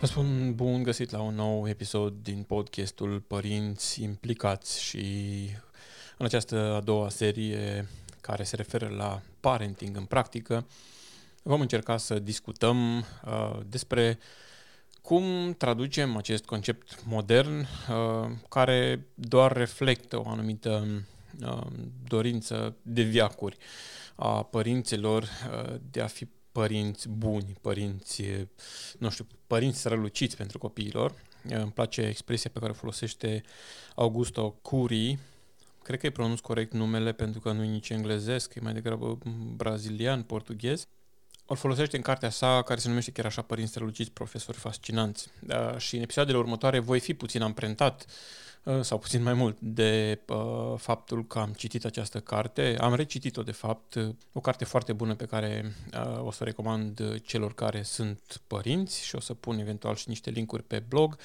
Vă 0.00 0.06
spun 0.06 0.54
bun 0.54 0.82
găsit 0.82 1.10
la 1.10 1.20
un 1.20 1.34
nou 1.34 1.68
episod 1.68 2.14
din 2.22 2.42
podcastul 2.42 3.20
Părinți 3.20 4.02
Implicați 4.02 4.82
și 4.82 5.04
în 6.16 6.26
această 6.26 6.74
a 6.74 6.80
doua 6.80 7.08
serie 7.08 7.88
care 8.20 8.42
se 8.42 8.56
referă 8.56 8.88
la 8.88 9.22
parenting 9.40 9.96
în 9.96 10.04
practică 10.04 10.66
vom 11.42 11.60
încerca 11.60 11.96
să 11.96 12.18
discutăm 12.18 12.98
uh, 12.98 13.58
despre 13.66 14.18
cum 15.02 15.54
traducem 15.58 16.16
acest 16.16 16.44
concept 16.44 17.04
modern 17.04 17.58
uh, 17.58 18.30
care 18.48 19.06
doar 19.14 19.52
reflectă 19.52 20.18
o 20.18 20.28
anumită 20.28 21.04
uh, 21.42 21.66
dorință 22.08 22.76
de 22.82 23.02
viacuri 23.02 23.56
a 24.14 24.42
părinților 24.42 25.22
uh, 25.22 25.74
de 25.90 26.00
a 26.00 26.06
fi 26.06 26.28
părinți 26.52 27.08
buni, 27.08 27.56
părinți, 27.60 28.22
nu 28.98 29.10
știu, 29.10 29.26
părinți 29.46 29.78
străluciți 29.78 30.36
pentru 30.36 30.58
copiilor. 30.58 31.14
Îmi 31.48 31.72
place 31.72 32.00
expresia 32.02 32.50
pe 32.52 32.58
care 32.58 32.70
o 32.70 32.74
folosește 32.74 33.42
Augusto 33.94 34.50
Curi, 34.62 35.18
cred 35.82 35.98
că 35.98 36.06
e 36.06 36.10
pronunț 36.10 36.40
corect 36.40 36.72
numele 36.72 37.12
pentru 37.12 37.40
că 37.40 37.52
nu 37.52 37.62
e 37.62 37.66
nici 37.66 37.90
englezesc, 37.90 38.54
e 38.54 38.60
mai 38.60 38.72
degrabă 38.72 39.18
brazilian, 39.56 40.22
portughez. 40.22 40.86
O 41.46 41.54
folosește 41.54 41.96
în 41.96 42.02
cartea 42.02 42.30
sa, 42.30 42.62
care 42.62 42.80
se 42.80 42.88
numește 42.88 43.10
chiar 43.10 43.26
așa 43.26 43.42
Părinți 43.42 43.70
străluciți, 43.70 44.10
profesori 44.10 44.58
fascinanți. 44.58 45.28
Da, 45.40 45.78
și 45.78 45.96
în 45.96 46.02
episoadele 46.02 46.38
următoare 46.38 46.78
voi 46.78 47.00
fi 47.00 47.14
puțin 47.14 47.42
amprentat 47.42 48.06
Uh, 48.06 48.59
sau 48.80 48.98
puțin 48.98 49.22
mai 49.22 49.34
mult, 49.34 49.56
de 49.60 50.20
uh, 50.28 50.74
faptul 50.76 51.26
că 51.26 51.38
am 51.38 51.52
citit 51.52 51.84
această 51.84 52.20
carte. 52.20 52.76
Am 52.80 52.94
recitit-o, 52.94 53.42
de 53.42 53.52
fapt, 53.52 53.94
uh, 53.94 54.08
o 54.32 54.40
carte 54.40 54.64
foarte 54.64 54.92
bună 54.92 55.14
pe 55.14 55.24
care 55.24 55.74
uh, 55.94 56.24
o 56.24 56.30
să 56.30 56.38
o 56.42 56.44
recomand 56.44 57.20
celor 57.22 57.54
care 57.54 57.82
sunt 57.82 58.40
părinți 58.46 59.04
și 59.04 59.14
o 59.14 59.20
să 59.20 59.34
pun 59.34 59.58
eventual 59.58 59.94
și 59.94 60.08
niște 60.08 60.30
linkuri 60.30 60.62
pe 60.62 60.82
blog. 60.88 61.16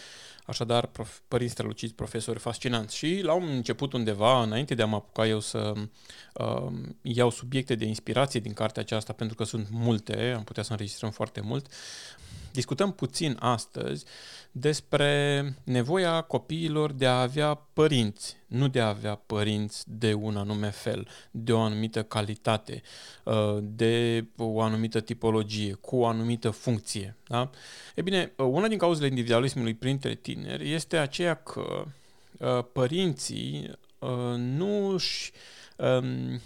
Așadar, 0.46 0.86
prof, 0.86 1.20
părinți 1.28 1.54
străluciți, 1.54 1.94
profesori 1.94 2.40
fascinanți. 2.40 2.96
Și 2.96 3.20
la 3.24 3.34
un 3.34 3.48
început 3.48 3.94
undeva, 3.94 4.42
înainte 4.44 4.76
de 4.76 4.82
a 4.82 4.86
mă 4.86 4.96
apuca 4.96 5.28
eu 5.28 5.40
să 5.40 5.74
uh, 6.34 6.72
iau 7.02 7.30
subiecte 7.30 7.76
de 7.76 7.86
inspirație 7.86 8.40
din 8.40 8.54
cartea 8.54 8.82
aceasta, 8.82 9.14
pentru 9.14 9.36
că 9.36 9.44
sunt 9.44 9.68
multe, 9.72 10.34
am 10.38 10.44
putea 10.44 10.64
să 10.64 10.72
înregistrăm 10.72 11.12
foarte 11.12 11.42
mult, 11.42 11.68
Discutăm 12.56 12.94
puțin 12.94 13.38
astăzi 13.40 14.06
despre 14.52 15.44
nevoia 15.64 16.22
copiilor 16.22 16.92
de 16.92 17.06
a 17.06 17.22
avea 17.22 17.54
părinți, 17.54 18.38
nu 18.48 18.68
de 18.68 18.80
a 18.80 18.88
avea 18.88 19.16
părinți 19.16 19.84
de 19.88 20.14
un 20.14 20.38
anume 20.38 20.70
fel, 20.70 21.08
de 21.32 21.54
o 21.54 21.60
anumită 21.60 22.04
calitate, 22.04 22.82
uh, 23.24 23.58
de 23.62 24.26
o 24.38 24.62
anumită 24.62 25.00
tipologie, 25.00 25.74
cu 25.74 25.96
o 25.96 26.06
anumită 26.06 26.50
funcție. 26.50 27.16
Da? 27.28 27.50
E 27.96 28.02
bine, 28.02 28.32
uh, 28.38 28.46
una 28.50 28.68
din 28.68 28.78
cauzele 28.78 29.08
individualismului 29.08 29.74
printre 29.74 30.16
tineri 30.16 30.72
este 30.72 30.98
aceea 30.98 31.36
că 31.36 31.86
uh, 32.38 32.66
părinții 32.74 33.72
nu 34.36 34.88
își 34.88 35.32
um, 35.78 36.42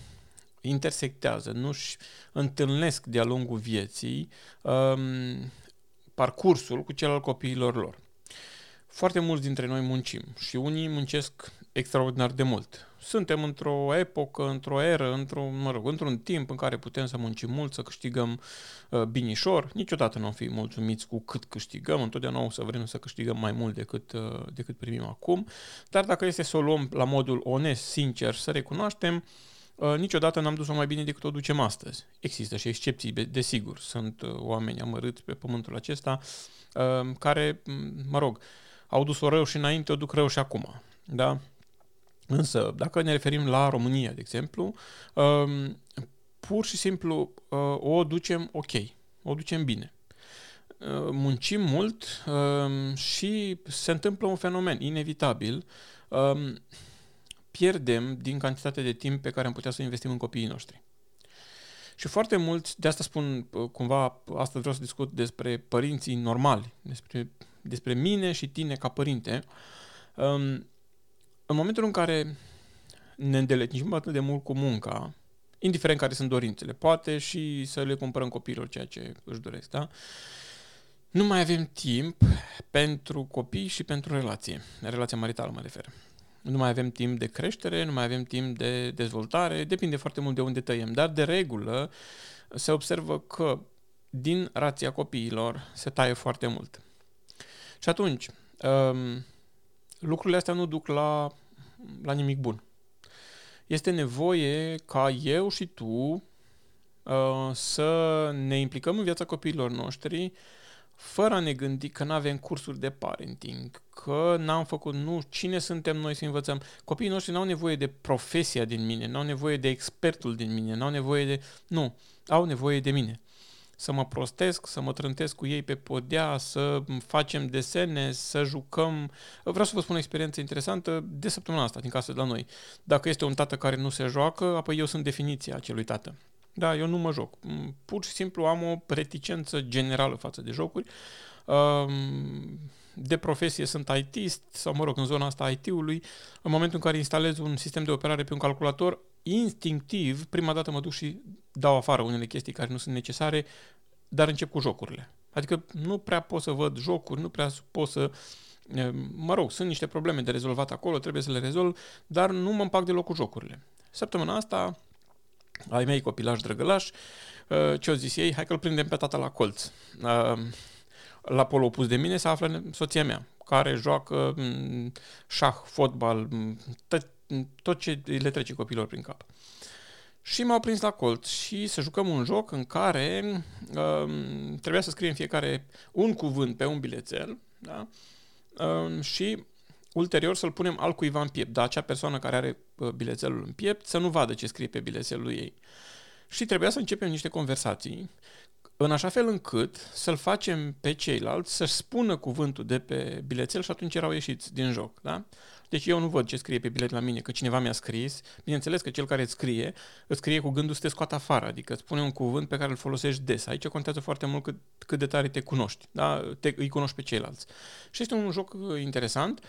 intersectează, 0.61 1.51
nu 1.51 1.67
își 1.67 1.97
întâlnesc 2.31 3.05
de-a 3.05 3.23
lungul 3.23 3.57
vieții 3.57 4.29
um, 4.61 5.51
parcursul 6.19 6.83
cu 6.83 6.91
cel 6.91 7.09
al 7.09 7.19
copiilor 7.19 7.75
lor. 7.75 7.97
Foarte 8.87 9.19
mulți 9.19 9.43
dintre 9.43 9.65
noi 9.65 9.81
muncim 9.81 10.21
și 10.37 10.55
unii 10.55 10.87
muncesc 10.87 11.51
extraordinar 11.71 12.31
de 12.31 12.43
mult. 12.43 12.87
Suntem 13.01 13.43
într-o 13.43 13.95
epocă, 13.95 14.49
într-o 14.49 14.81
eră, 14.81 15.13
într-o, 15.13 15.49
mă 15.49 15.71
rog, 15.71 15.87
într-un 15.87 16.17
timp 16.17 16.49
în 16.49 16.55
care 16.55 16.77
putem 16.77 17.05
să 17.05 17.17
muncim 17.17 17.51
mult, 17.51 17.73
să 17.73 17.81
câștigăm 17.81 18.41
uh, 18.89 19.03
binișor. 19.03 19.69
Niciodată 19.73 20.19
nu 20.19 20.25
am 20.25 20.31
fi 20.31 20.49
mulțumiți 20.49 21.07
cu 21.07 21.19
cât 21.19 21.45
câștigăm, 21.45 22.01
întotdeauna 22.01 22.39
o 22.39 22.49
să 22.49 22.63
vrem 22.63 22.85
să 22.85 22.97
câștigăm 22.97 23.39
mai 23.39 23.51
mult 23.51 23.73
decât, 23.73 24.11
uh, 24.11 24.45
decât 24.53 24.77
primim 24.77 25.03
acum. 25.03 25.47
Dar 25.89 26.05
dacă 26.05 26.25
este 26.25 26.43
să 26.43 26.57
o 26.57 26.61
luăm 26.61 26.89
la 26.91 27.03
modul 27.03 27.41
onest, 27.43 27.83
sincer, 27.83 28.33
să 28.33 28.51
recunoaștem, 28.51 29.15
uh, 29.15 29.21
Uh, 29.23 29.58
niciodată 29.97 30.39
n-am 30.39 30.55
dus-o 30.55 30.73
mai 30.73 30.87
bine 30.87 31.03
decât 31.03 31.23
o 31.23 31.31
ducem 31.31 31.59
astăzi. 31.59 32.05
Există 32.19 32.57
și 32.57 32.67
excepții, 32.67 33.11
desigur. 33.11 33.79
Sunt 33.79 34.21
uh, 34.21 34.33
oameni 34.35 34.81
amărâți 34.81 35.23
pe 35.23 35.33
pământul 35.33 35.75
acesta 35.75 36.19
uh, 36.73 37.09
care, 37.19 37.61
mă 38.09 38.19
rog, 38.19 38.39
au 38.87 39.03
dus-o 39.03 39.29
rău 39.29 39.43
și 39.43 39.55
înainte, 39.55 39.91
o 39.91 39.95
duc 39.95 40.13
rău 40.13 40.27
și 40.27 40.39
acum. 40.39 40.81
Da? 41.05 41.39
Însă, 42.27 42.73
dacă 42.77 43.01
ne 43.01 43.11
referim 43.11 43.47
la 43.47 43.69
România, 43.69 44.11
de 44.11 44.19
exemplu, 44.19 44.73
um, 45.13 45.77
pur 46.39 46.65
și 46.65 46.77
simplu 46.77 47.33
o 47.79 48.03
ducem 48.03 48.49
ok, 48.51 48.71
o 49.23 49.33
ducem 49.33 49.65
bine. 49.65 49.93
Muncim 51.11 51.61
mult 51.61 52.23
um, 52.27 52.95
și 52.95 53.57
se 53.63 53.91
întâmplă 53.91 54.27
un 54.27 54.35
fenomen 54.35 54.81
inevitabil 54.81 55.65
um, 56.07 56.61
pierdem 57.51 58.17
din 58.17 58.39
cantitatea 58.39 58.83
de 58.83 58.93
timp 58.93 59.21
pe 59.21 59.29
care 59.29 59.47
am 59.47 59.53
putea 59.53 59.71
să 59.71 59.81
investim 59.81 60.11
în 60.11 60.17
copiii 60.17 60.47
noștri. 60.47 60.81
Și 61.95 62.07
foarte 62.07 62.35
mulți, 62.35 62.79
de 62.79 62.87
asta 62.87 63.03
spun 63.03 63.47
uh, 63.51 63.69
cumva, 63.69 64.21
astăzi 64.35 64.59
vreau 64.59 64.73
să 64.73 64.81
discut 64.81 65.11
despre 65.11 65.57
părinții 65.57 66.15
normali, 66.15 66.73
despre, 66.81 67.29
despre 67.61 67.93
mine 67.93 68.31
și 68.31 68.49
tine 68.49 68.75
ca 68.75 68.87
părinte. 68.87 69.43
Um, 70.15 70.67
în 71.45 71.55
momentul 71.55 71.83
în 71.83 71.91
care 71.91 72.35
ne 73.15 73.37
îndeletnicim 73.37 73.93
atât 73.93 74.13
de 74.13 74.19
mult 74.19 74.43
cu 74.43 74.53
munca, 74.53 75.13
indiferent 75.59 75.99
care 75.99 76.13
sunt 76.13 76.29
dorințele, 76.29 76.73
poate 76.73 77.17
și 77.17 77.65
să 77.65 77.83
le 77.83 77.93
cumpărăm 77.93 78.29
copiilor 78.29 78.69
ceea 78.69 78.85
ce 78.85 79.13
își 79.23 79.39
doresc, 79.39 79.69
da? 79.69 79.89
Nu 81.09 81.23
mai 81.23 81.39
avem 81.39 81.69
timp 81.73 82.21
pentru 82.71 83.23
copii 83.23 83.67
și 83.67 83.83
pentru 83.83 84.13
relație. 84.13 84.61
Relația 84.81 85.17
maritală 85.17 85.51
mă 85.53 85.61
refer 85.61 85.85
nu 86.41 86.57
mai 86.57 86.69
avem 86.69 86.89
timp 86.89 87.19
de 87.19 87.25
creștere, 87.25 87.83
nu 87.83 87.91
mai 87.91 88.03
avem 88.03 88.23
timp 88.23 88.57
de 88.57 88.91
dezvoltare, 88.91 89.63
depinde 89.63 89.95
foarte 89.95 90.21
mult 90.21 90.35
de 90.35 90.41
unde 90.41 90.61
tăiem, 90.61 90.91
dar 90.91 91.09
de 91.09 91.23
regulă 91.23 91.91
se 92.55 92.71
observă 92.71 93.19
că 93.19 93.59
din 94.09 94.49
rația 94.53 94.91
copiilor 94.91 95.71
se 95.73 95.89
taie 95.89 96.13
foarte 96.13 96.47
mult. 96.47 96.81
Și 97.79 97.89
atunci, 97.89 98.27
um, 98.61 99.25
lucrurile 99.99 100.37
astea 100.37 100.53
nu 100.53 100.65
duc 100.65 100.87
la, 100.87 101.31
la 102.03 102.13
nimic 102.13 102.37
bun. 102.39 102.63
Este 103.67 103.91
nevoie 103.91 104.75
ca 104.75 105.09
eu 105.09 105.49
și 105.49 105.65
tu 105.65 106.23
uh, 107.03 107.49
să 107.53 108.31
ne 108.33 108.59
implicăm 108.59 108.97
în 108.97 109.03
viața 109.03 109.25
copiilor 109.25 109.71
noștri 109.71 110.31
fără 110.99 111.33
a 111.33 111.39
ne 111.39 111.53
gândi 111.53 111.89
că 111.89 112.03
nu 112.03 112.13
avem 112.13 112.37
cursuri 112.37 112.79
de 112.79 112.89
parenting, 112.89 113.81
că 113.89 114.35
n-am 114.39 114.65
făcut, 114.65 114.93
nu, 114.93 115.21
cine 115.29 115.59
suntem 115.59 115.97
noi 115.97 116.13
să 116.13 116.25
învățăm. 116.25 116.61
Copiii 116.83 117.09
noștri 117.09 117.31
n-au 117.31 117.43
nevoie 117.43 117.75
de 117.75 117.87
profesia 117.87 118.65
din 118.65 118.85
mine, 118.85 119.07
n-au 119.07 119.23
nevoie 119.23 119.57
de 119.57 119.67
expertul 119.67 120.35
din 120.35 120.53
mine, 120.53 120.75
n-au 120.75 120.89
nevoie 120.89 121.25
de... 121.25 121.41
Nu, 121.67 121.95
au 122.27 122.45
nevoie 122.45 122.79
de 122.79 122.91
mine. 122.91 123.19
Să 123.75 123.91
mă 123.91 124.05
prostesc, 124.05 124.67
să 124.67 124.81
mă 124.81 124.93
trântesc 124.93 125.35
cu 125.35 125.47
ei 125.47 125.61
pe 125.61 125.75
podea, 125.75 126.37
să 126.37 126.83
facem 127.07 127.47
desene, 127.47 128.11
să 128.11 128.43
jucăm. 128.43 129.11
Vreau 129.43 129.65
să 129.65 129.71
vă 129.75 129.81
spun 129.81 129.95
o 129.95 129.97
experiență 129.97 130.39
interesantă 130.39 131.03
de 131.09 131.29
săptămâna 131.29 131.63
asta, 131.63 131.79
din 131.79 131.89
casă 131.89 132.13
de 132.13 132.19
la 132.19 132.25
noi. 132.25 132.45
Dacă 132.83 133.09
este 133.09 133.25
un 133.25 133.33
tată 133.33 133.57
care 133.57 133.75
nu 133.75 133.89
se 133.89 134.05
joacă, 134.05 134.45
apoi 134.45 134.77
eu 134.77 134.85
sunt 134.85 135.03
definiția 135.03 135.55
acelui 135.55 135.83
tată. 135.83 136.15
Da, 136.53 136.75
eu 136.75 136.87
nu 136.87 136.97
mă 136.97 137.11
joc. 137.11 137.33
Mm, 137.41 137.75
pur 137.85 138.03
și 138.03 138.11
simplu 138.11 138.45
am 138.45 138.63
o 138.63 138.75
reticență 138.87 139.61
generală 139.61 140.15
față 140.15 140.41
de 140.41 140.51
jocuri. 140.51 140.85
De 142.93 143.17
profesie 143.17 143.65
sunt 143.65 143.91
ITist 143.97 144.41
sau, 144.51 144.73
mă 144.73 144.83
rog, 144.83 144.97
în 144.97 145.05
zona 145.05 145.25
asta 145.25 145.49
IT-ului. 145.49 146.03
În 146.41 146.51
momentul 146.51 146.75
în 146.75 146.83
care 146.83 146.97
instalez 146.97 147.37
un 147.37 147.57
sistem 147.57 147.83
de 147.83 147.91
operare 147.91 148.23
pe 148.23 148.33
un 148.33 148.39
calculator, 148.39 148.99
instinctiv, 149.23 150.25
prima 150.25 150.53
dată 150.53 150.71
mă 150.71 150.79
duc 150.79 150.91
și 150.91 151.21
dau 151.51 151.75
afară 151.75 152.01
unele 152.01 152.25
chestii 152.25 152.53
care 152.53 152.71
nu 152.71 152.77
sunt 152.77 152.95
necesare, 152.95 153.45
dar 154.07 154.27
încep 154.27 154.51
cu 154.51 154.59
jocurile. 154.59 155.09
Adică 155.33 155.63
nu 155.71 155.97
prea 155.97 156.19
pot 156.19 156.41
să 156.41 156.51
văd 156.51 156.77
jocuri, 156.77 157.21
nu 157.21 157.29
prea 157.29 157.49
pot 157.71 157.87
să 157.87 158.11
mă 159.15 159.33
rog, 159.33 159.51
sunt 159.51 159.67
niște 159.67 159.87
probleme 159.87 160.21
de 160.21 160.31
rezolvat 160.31 160.71
acolo, 160.71 160.99
trebuie 160.99 161.21
să 161.21 161.31
le 161.31 161.39
rezolv, 161.39 161.77
dar 162.07 162.29
nu 162.31 162.51
mă 162.51 162.61
împac 162.61 162.85
deloc 162.85 163.05
cu 163.05 163.13
jocurile. 163.13 163.63
Săptămâna 163.89 164.35
asta 164.35 164.79
ai 165.69 165.85
mei 165.85 166.01
copilași 166.01 166.41
drăgălași, 166.41 166.91
uh, 167.47 167.79
ce 167.79 167.89
au 167.89 167.95
zis 167.95 168.15
ei, 168.15 168.33
hai 168.33 168.45
că-l 168.45 168.59
prindem 168.59 168.87
pe 168.87 168.95
tata 168.95 169.17
la 169.17 169.29
colț. 169.29 169.71
Uh, 170.03 170.39
la 171.21 171.45
pol 171.45 171.63
opus 171.63 171.87
de 171.87 171.95
mine 171.95 172.17
se 172.17 172.27
află 172.27 172.63
soția 172.71 173.03
mea, 173.03 173.27
care 173.45 173.75
joacă 173.75 174.33
mm, 174.37 174.91
șah, 175.27 175.55
fotbal, 175.63 176.27
mm, 176.29 176.59
tot 177.61 177.79
ce 177.79 177.99
le 178.05 178.29
trece 178.29 178.53
copilor 178.53 178.85
prin 178.87 179.01
cap. 179.01 179.25
Și 180.21 180.43
m-au 180.43 180.59
prins 180.59 180.81
la 180.81 180.91
colț 180.91 181.27
și 181.27 181.67
să 181.67 181.81
jucăm 181.81 182.07
un 182.07 182.23
joc 182.23 182.51
în 182.51 182.63
care 182.63 183.43
uh, 183.75 184.09
trebuia 184.61 184.81
să 184.81 184.89
scriem 184.89 185.13
fiecare 185.13 185.65
un 185.91 186.13
cuvânt 186.13 186.57
pe 186.57 186.65
un 186.65 186.79
bilețel 186.79 187.37
da? 187.57 187.87
uh, 188.57 189.01
și 189.01 189.43
ulterior 189.93 190.35
să-l 190.35 190.51
punem 190.51 190.75
al 190.79 190.95
cuiva 190.95 191.21
în 191.21 191.27
piept, 191.27 191.53
dar 191.53 191.63
acea 191.63 191.81
persoană 191.81 192.19
care 192.19 192.35
are 192.35 192.57
bilețelul 192.95 193.43
în 193.45 193.51
piept 193.51 193.85
să 193.85 193.97
nu 193.97 194.09
vadă 194.09 194.33
ce 194.33 194.47
scrie 194.47 194.67
pe 194.67 194.79
bilețelul 194.79 195.31
ei. 195.31 195.53
Și 196.27 196.45
trebuia 196.45 196.69
să 196.69 196.79
începem 196.79 197.09
niște 197.09 197.27
conversații 197.27 198.09
în 198.81 198.91
așa 198.91 199.09
fel 199.09 199.27
încât 199.27 199.89
să-l 199.93 200.15
facem 200.15 200.75
pe 200.81 200.93
ceilalți 200.93 201.55
să-și 201.55 201.73
spună 201.73 202.17
cuvântul 202.17 202.65
de 202.65 202.79
pe 202.79 203.23
bilețel 203.27 203.61
și 203.61 203.71
atunci 203.71 203.95
erau 203.95 204.11
ieșiți 204.11 204.53
din 204.53 204.71
joc. 204.71 205.01
Da? 205.01 205.23
Deci 205.69 205.85
eu 205.85 205.99
nu 205.99 206.07
văd 206.07 206.25
ce 206.25 206.37
scrie 206.37 206.59
pe 206.59 206.69
bilet 206.69 206.89
la 206.89 206.99
mine, 206.99 207.19
că 207.19 207.31
cineva 207.31 207.59
mi-a 207.59 207.71
scris. 207.71 208.21
Bineînțeles 208.43 208.81
că 208.81 208.89
cel 208.89 209.05
care 209.05 209.21
îți 209.21 209.31
scrie, 209.31 209.73
îți 210.07 210.19
scrie 210.19 210.39
cu 210.39 210.49
gândul 210.49 210.73
să 210.75 210.81
te 210.81 210.87
scoată 210.87 211.15
afară, 211.15 211.45
adică 211.45 211.73
îți 211.73 211.81
spune 211.81 212.01
un 212.01 212.11
cuvânt 212.11 212.47
pe 212.47 212.57
care 212.57 212.69
îl 212.69 212.75
folosești 212.75 213.21
des. 213.21 213.45
Aici 213.45 213.67
contează 213.67 213.99
foarte 213.99 214.25
mult 214.25 214.43
cât, 214.43 214.55
cât 214.77 214.99
de 214.99 215.07
tare 215.07 215.27
te 215.27 215.41
cunoști, 215.41 215.85
da? 215.91 216.35
te, 216.39 216.53
îi 216.55 216.69
cunoști 216.69 216.95
pe 216.95 217.01
ceilalți. 217.01 217.45
Și 217.91 218.01
este 218.01 218.13
un 218.13 218.31
joc 218.31 218.55
interesant 218.81 219.39
uh, 219.39 219.45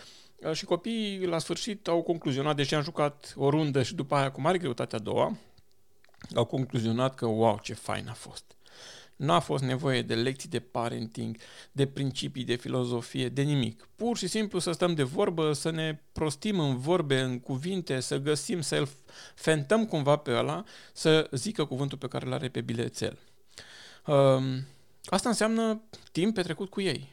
și 0.52 0.64
copiii 0.64 1.26
la 1.26 1.38
sfârșit 1.38 1.88
au 1.88 2.02
concluzionat, 2.02 2.56
deși 2.56 2.74
am 2.74 2.82
jucat 2.82 3.32
o 3.36 3.50
rundă 3.50 3.82
și 3.82 3.94
după 3.94 4.14
aia 4.14 4.30
cu 4.30 4.40
mare 4.40 4.58
greutate 4.58 4.96
a 4.96 4.98
doua, 4.98 5.36
au 6.34 6.44
concluzionat 6.44 7.14
că 7.14 7.26
wow, 7.26 7.58
ce 7.62 7.74
fain 7.74 8.08
a 8.08 8.12
fost. 8.12 8.44
Nu 9.16 9.32
a 9.32 9.38
fost 9.38 9.62
nevoie 9.62 10.02
de 10.02 10.14
lecții 10.14 10.48
de 10.48 10.60
parenting, 10.60 11.36
de 11.72 11.86
principii, 11.86 12.44
de 12.44 12.54
filozofie, 12.54 13.28
de 13.28 13.42
nimic. 13.42 13.88
Pur 13.96 14.16
și 14.16 14.26
simplu 14.26 14.58
să 14.58 14.72
stăm 14.72 14.94
de 14.94 15.02
vorbă, 15.02 15.52
să 15.52 15.70
ne 15.70 16.00
prostim 16.12 16.60
în 16.60 16.78
vorbe, 16.78 17.20
în 17.20 17.40
cuvinte, 17.40 18.00
să 18.00 18.18
găsim, 18.18 18.60
să-l 18.60 18.88
fentăm 19.34 19.86
cumva 19.86 20.16
pe 20.16 20.30
ăla, 20.30 20.64
să 20.92 21.28
zică 21.32 21.64
cuvântul 21.64 21.98
pe 21.98 22.08
care 22.08 22.26
îl 22.26 22.32
are 22.32 22.48
pe 22.48 22.60
bilețel. 22.60 23.18
Um, 24.06 24.66
asta 25.04 25.28
înseamnă 25.28 25.80
timp 26.12 26.34
petrecut 26.34 26.70
cu 26.70 26.80
ei 26.80 27.08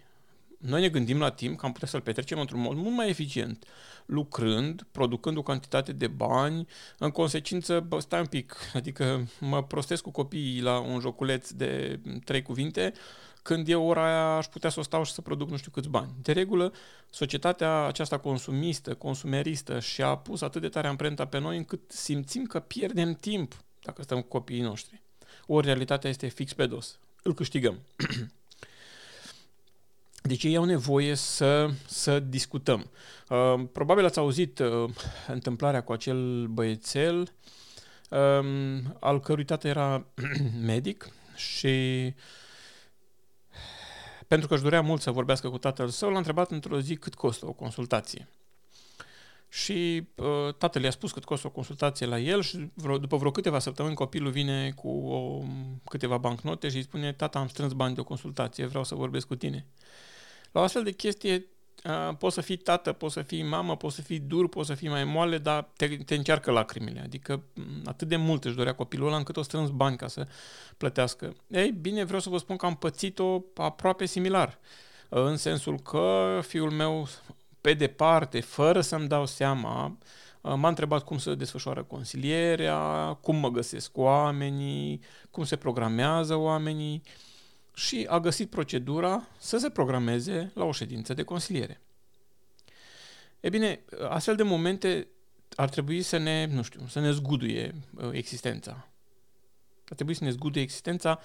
noi 0.57 0.81
ne 0.81 0.89
gândim 0.89 1.19
la 1.19 1.29
timp 1.29 1.57
că 1.57 1.65
am 1.65 1.71
putea 1.71 1.87
să-l 1.87 2.01
petrecem 2.01 2.39
într-un 2.39 2.61
mod 2.61 2.75
mult 2.75 2.95
mai 2.95 3.09
eficient, 3.09 3.65
lucrând, 4.05 4.87
producând 4.91 5.37
o 5.37 5.41
cantitate 5.41 5.91
de 5.91 6.07
bani, 6.07 6.67
în 6.97 7.09
consecință, 7.09 7.79
bă, 7.79 7.99
stai 7.99 8.19
un 8.19 8.25
pic, 8.25 8.55
adică 8.73 9.27
mă 9.39 9.63
prostesc 9.63 10.03
cu 10.03 10.11
copiii 10.11 10.61
la 10.61 10.79
un 10.79 10.99
joculeț 10.99 11.49
de 11.51 11.99
trei 12.23 12.41
cuvinte, 12.41 12.93
când 13.41 13.67
eu 13.67 13.87
ora 13.87 14.05
aia 14.05 14.37
aș 14.37 14.45
putea 14.45 14.69
să 14.69 14.79
o 14.79 14.83
stau 14.83 15.03
și 15.03 15.11
să 15.11 15.21
produc 15.21 15.49
nu 15.49 15.57
știu 15.57 15.71
câți 15.71 15.89
bani. 15.89 16.11
De 16.21 16.31
regulă, 16.31 16.73
societatea 17.09 17.85
aceasta 17.85 18.17
consumistă, 18.17 18.93
consumeristă 18.93 19.79
și-a 19.79 20.15
pus 20.15 20.41
atât 20.41 20.61
de 20.61 20.69
tare 20.69 20.87
amprenta 20.87 21.25
pe 21.25 21.39
noi 21.39 21.57
încât 21.57 21.81
simțim 21.87 22.45
că 22.45 22.59
pierdem 22.59 23.13
timp 23.13 23.63
dacă 23.83 24.01
stăm 24.01 24.21
cu 24.21 24.27
copiii 24.27 24.61
noștri. 24.61 25.01
Ori 25.45 25.65
realitatea 25.65 26.09
este 26.09 26.27
fix 26.27 26.53
pe 26.53 26.65
dos. 26.65 26.99
Îl 27.23 27.33
câștigăm. 27.33 27.79
Deci 30.27 30.43
ei 30.43 30.57
au 30.57 30.63
nevoie 30.63 31.15
să, 31.15 31.69
să 31.87 32.19
discutăm. 32.19 32.89
Uh, 33.29 33.63
probabil 33.71 34.05
ați 34.05 34.19
auzit 34.19 34.59
uh, 34.59 34.89
întâmplarea 35.27 35.83
cu 35.83 35.91
acel 35.91 36.47
băiețel 36.47 37.33
uh, 38.09 38.79
al 38.99 39.19
cărui 39.19 39.45
tată 39.45 39.67
era 39.67 40.05
medic 40.71 41.09
și 41.35 42.13
pentru 44.27 44.47
că 44.47 44.53
își 44.53 44.63
dorea 44.63 44.81
mult 44.81 45.01
să 45.01 45.11
vorbească 45.11 45.49
cu 45.49 45.57
tatăl 45.57 45.89
său, 45.89 46.09
l-a 46.09 46.17
întrebat 46.17 46.51
într-o 46.51 46.79
zi 46.79 46.95
cât 46.95 47.15
costă 47.15 47.47
o 47.47 47.51
consultație. 47.51 48.27
Și 49.49 50.07
uh, 50.15 50.53
tatăl 50.57 50.83
i-a 50.83 50.91
spus 50.91 51.11
cât 51.11 51.23
costă 51.23 51.47
o 51.47 51.49
consultație 51.49 52.05
la 52.05 52.19
el 52.19 52.41
și 52.41 52.69
vreo, 52.73 52.97
după 52.97 53.17
vreo 53.17 53.31
câteva 53.31 53.59
săptămâni 53.59 53.95
copilul 53.95 54.31
vine 54.31 54.71
cu 54.75 54.89
o, 54.89 55.43
câteva 55.89 56.17
bancnote 56.17 56.69
și 56.69 56.75
îi 56.75 56.81
spune 56.81 57.13
tata 57.13 57.39
am 57.39 57.47
strâns 57.47 57.73
bani 57.73 57.95
de 57.95 57.99
o 57.99 58.03
consultație, 58.03 58.65
vreau 58.65 58.83
să 58.83 58.95
vorbesc 58.95 59.27
cu 59.27 59.35
tine. 59.35 59.65
La 60.57 60.63
o 60.63 60.65
astfel 60.65 60.83
de 60.83 60.91
chestie 60.91 61.45
uh, 61.83 62.15
poți 62.17 62.35
să 62.35 62.41
fii 62.41 62.57
tată, 62.57 62.91
poți 62.91 63.13
să 63.13 63.21
fii 63.21 63.43
mamă, 63.43 63.77
poți 63.77 63.95
să 63.95 64.01
fii 64.01 64.19
dur, 64.19 64.49
poți 64.49 64.67
să 64.67 64.73
fii 64.73 64.89
mai 64.89 65.03
moale, 65.03 65.37
dar 65.37 65.69
te, 65.75 65.87
te 65.87 66.15
încearcă 66.15 66.51
lacrimile. 66.51 66.99
Adică 66.99 67.43
atât 67.85 68.07
de 68.07 68.15
mult 68.15 68.45
își 68.45 68.55
dorea 68.55 68.75
copilul 68.75 69.07
ăla 69.07 69.17
încât 69.17 69.37
o 69.37 69.41
strâns 69.41 69.69
bani 69.69 69.97
ca 69.97 70.07
să 70.07 70.27
plătească. 70.77 71.35
Ei, 71.47 71.71
bine, 71.71 72.03
vreau 72.03 72.19
să 72.19 72.29
vă 72.29 72.37
spun 72.37 72.55
că 72.55 72.65
am 72.65 72.75
pățit-o 72.75 73.41
aproape 73.55 74.05
similar. 74.05 74.59
În 75.09 75.37
sensul 75.37 75.79
că 75.79 76.39
fiul 76.47 76.71
meu, 76.71 77.07
pe 77.61 77.73
departe, 77.73 78.41
fără 78.41 78.81
să-mi 78.81 79.07
dau 79.07 79.25
seama, 79.25 79.97
m-a 80.41 80.67
întrebat 80.67 81.03
cum 81.03 81.17
se 81.17 81.35
desfășoară 81.35 81.83
consilierea, 81.83 82.77
cum 83.21 83.35
mă 83.35 83.49
găsesc 83.49 83.97
oamenii, 83.97 85.01
cum 85.31 85.43
se 85.43 85.55
programează 85.55 86.35
oamenii 86.35 87.01
și 87.77 88.05
a 88.09 88.19
găsit 88.19 88.49
procedura 88.49 89.27
să 89.39 89.57
se 89.57 89.69
programeze 89.69 90.51
la 90.53 90.63
o 90.63 90.71
ședință 90.71 91.13
de 91.13 91.23
consiliere. 91.23 91.81
E 93.39 93.49
bine, 93.49 93.79
astfel 94.09 94.35
de 94.35 94.43
momente 94.43 95.07
ar 95.55 95.69
trebui 95.69 96.01
să 96.01 96.17
ne, 96.17 96.45
nu 96.45 96.61
știu, 96.61 96.81
să 96.87 96.99
ne 96.99 97.11
zguduie 97.11 97.75
uh, 97.95 98.09
existența. 98.11 98.87
Ar 99.87 99.95
trebui 99.95 100.13
să 100.13 100.23
ne 100.23 100.29
zguduie 100.29 100.63
existența, 100.63 101.19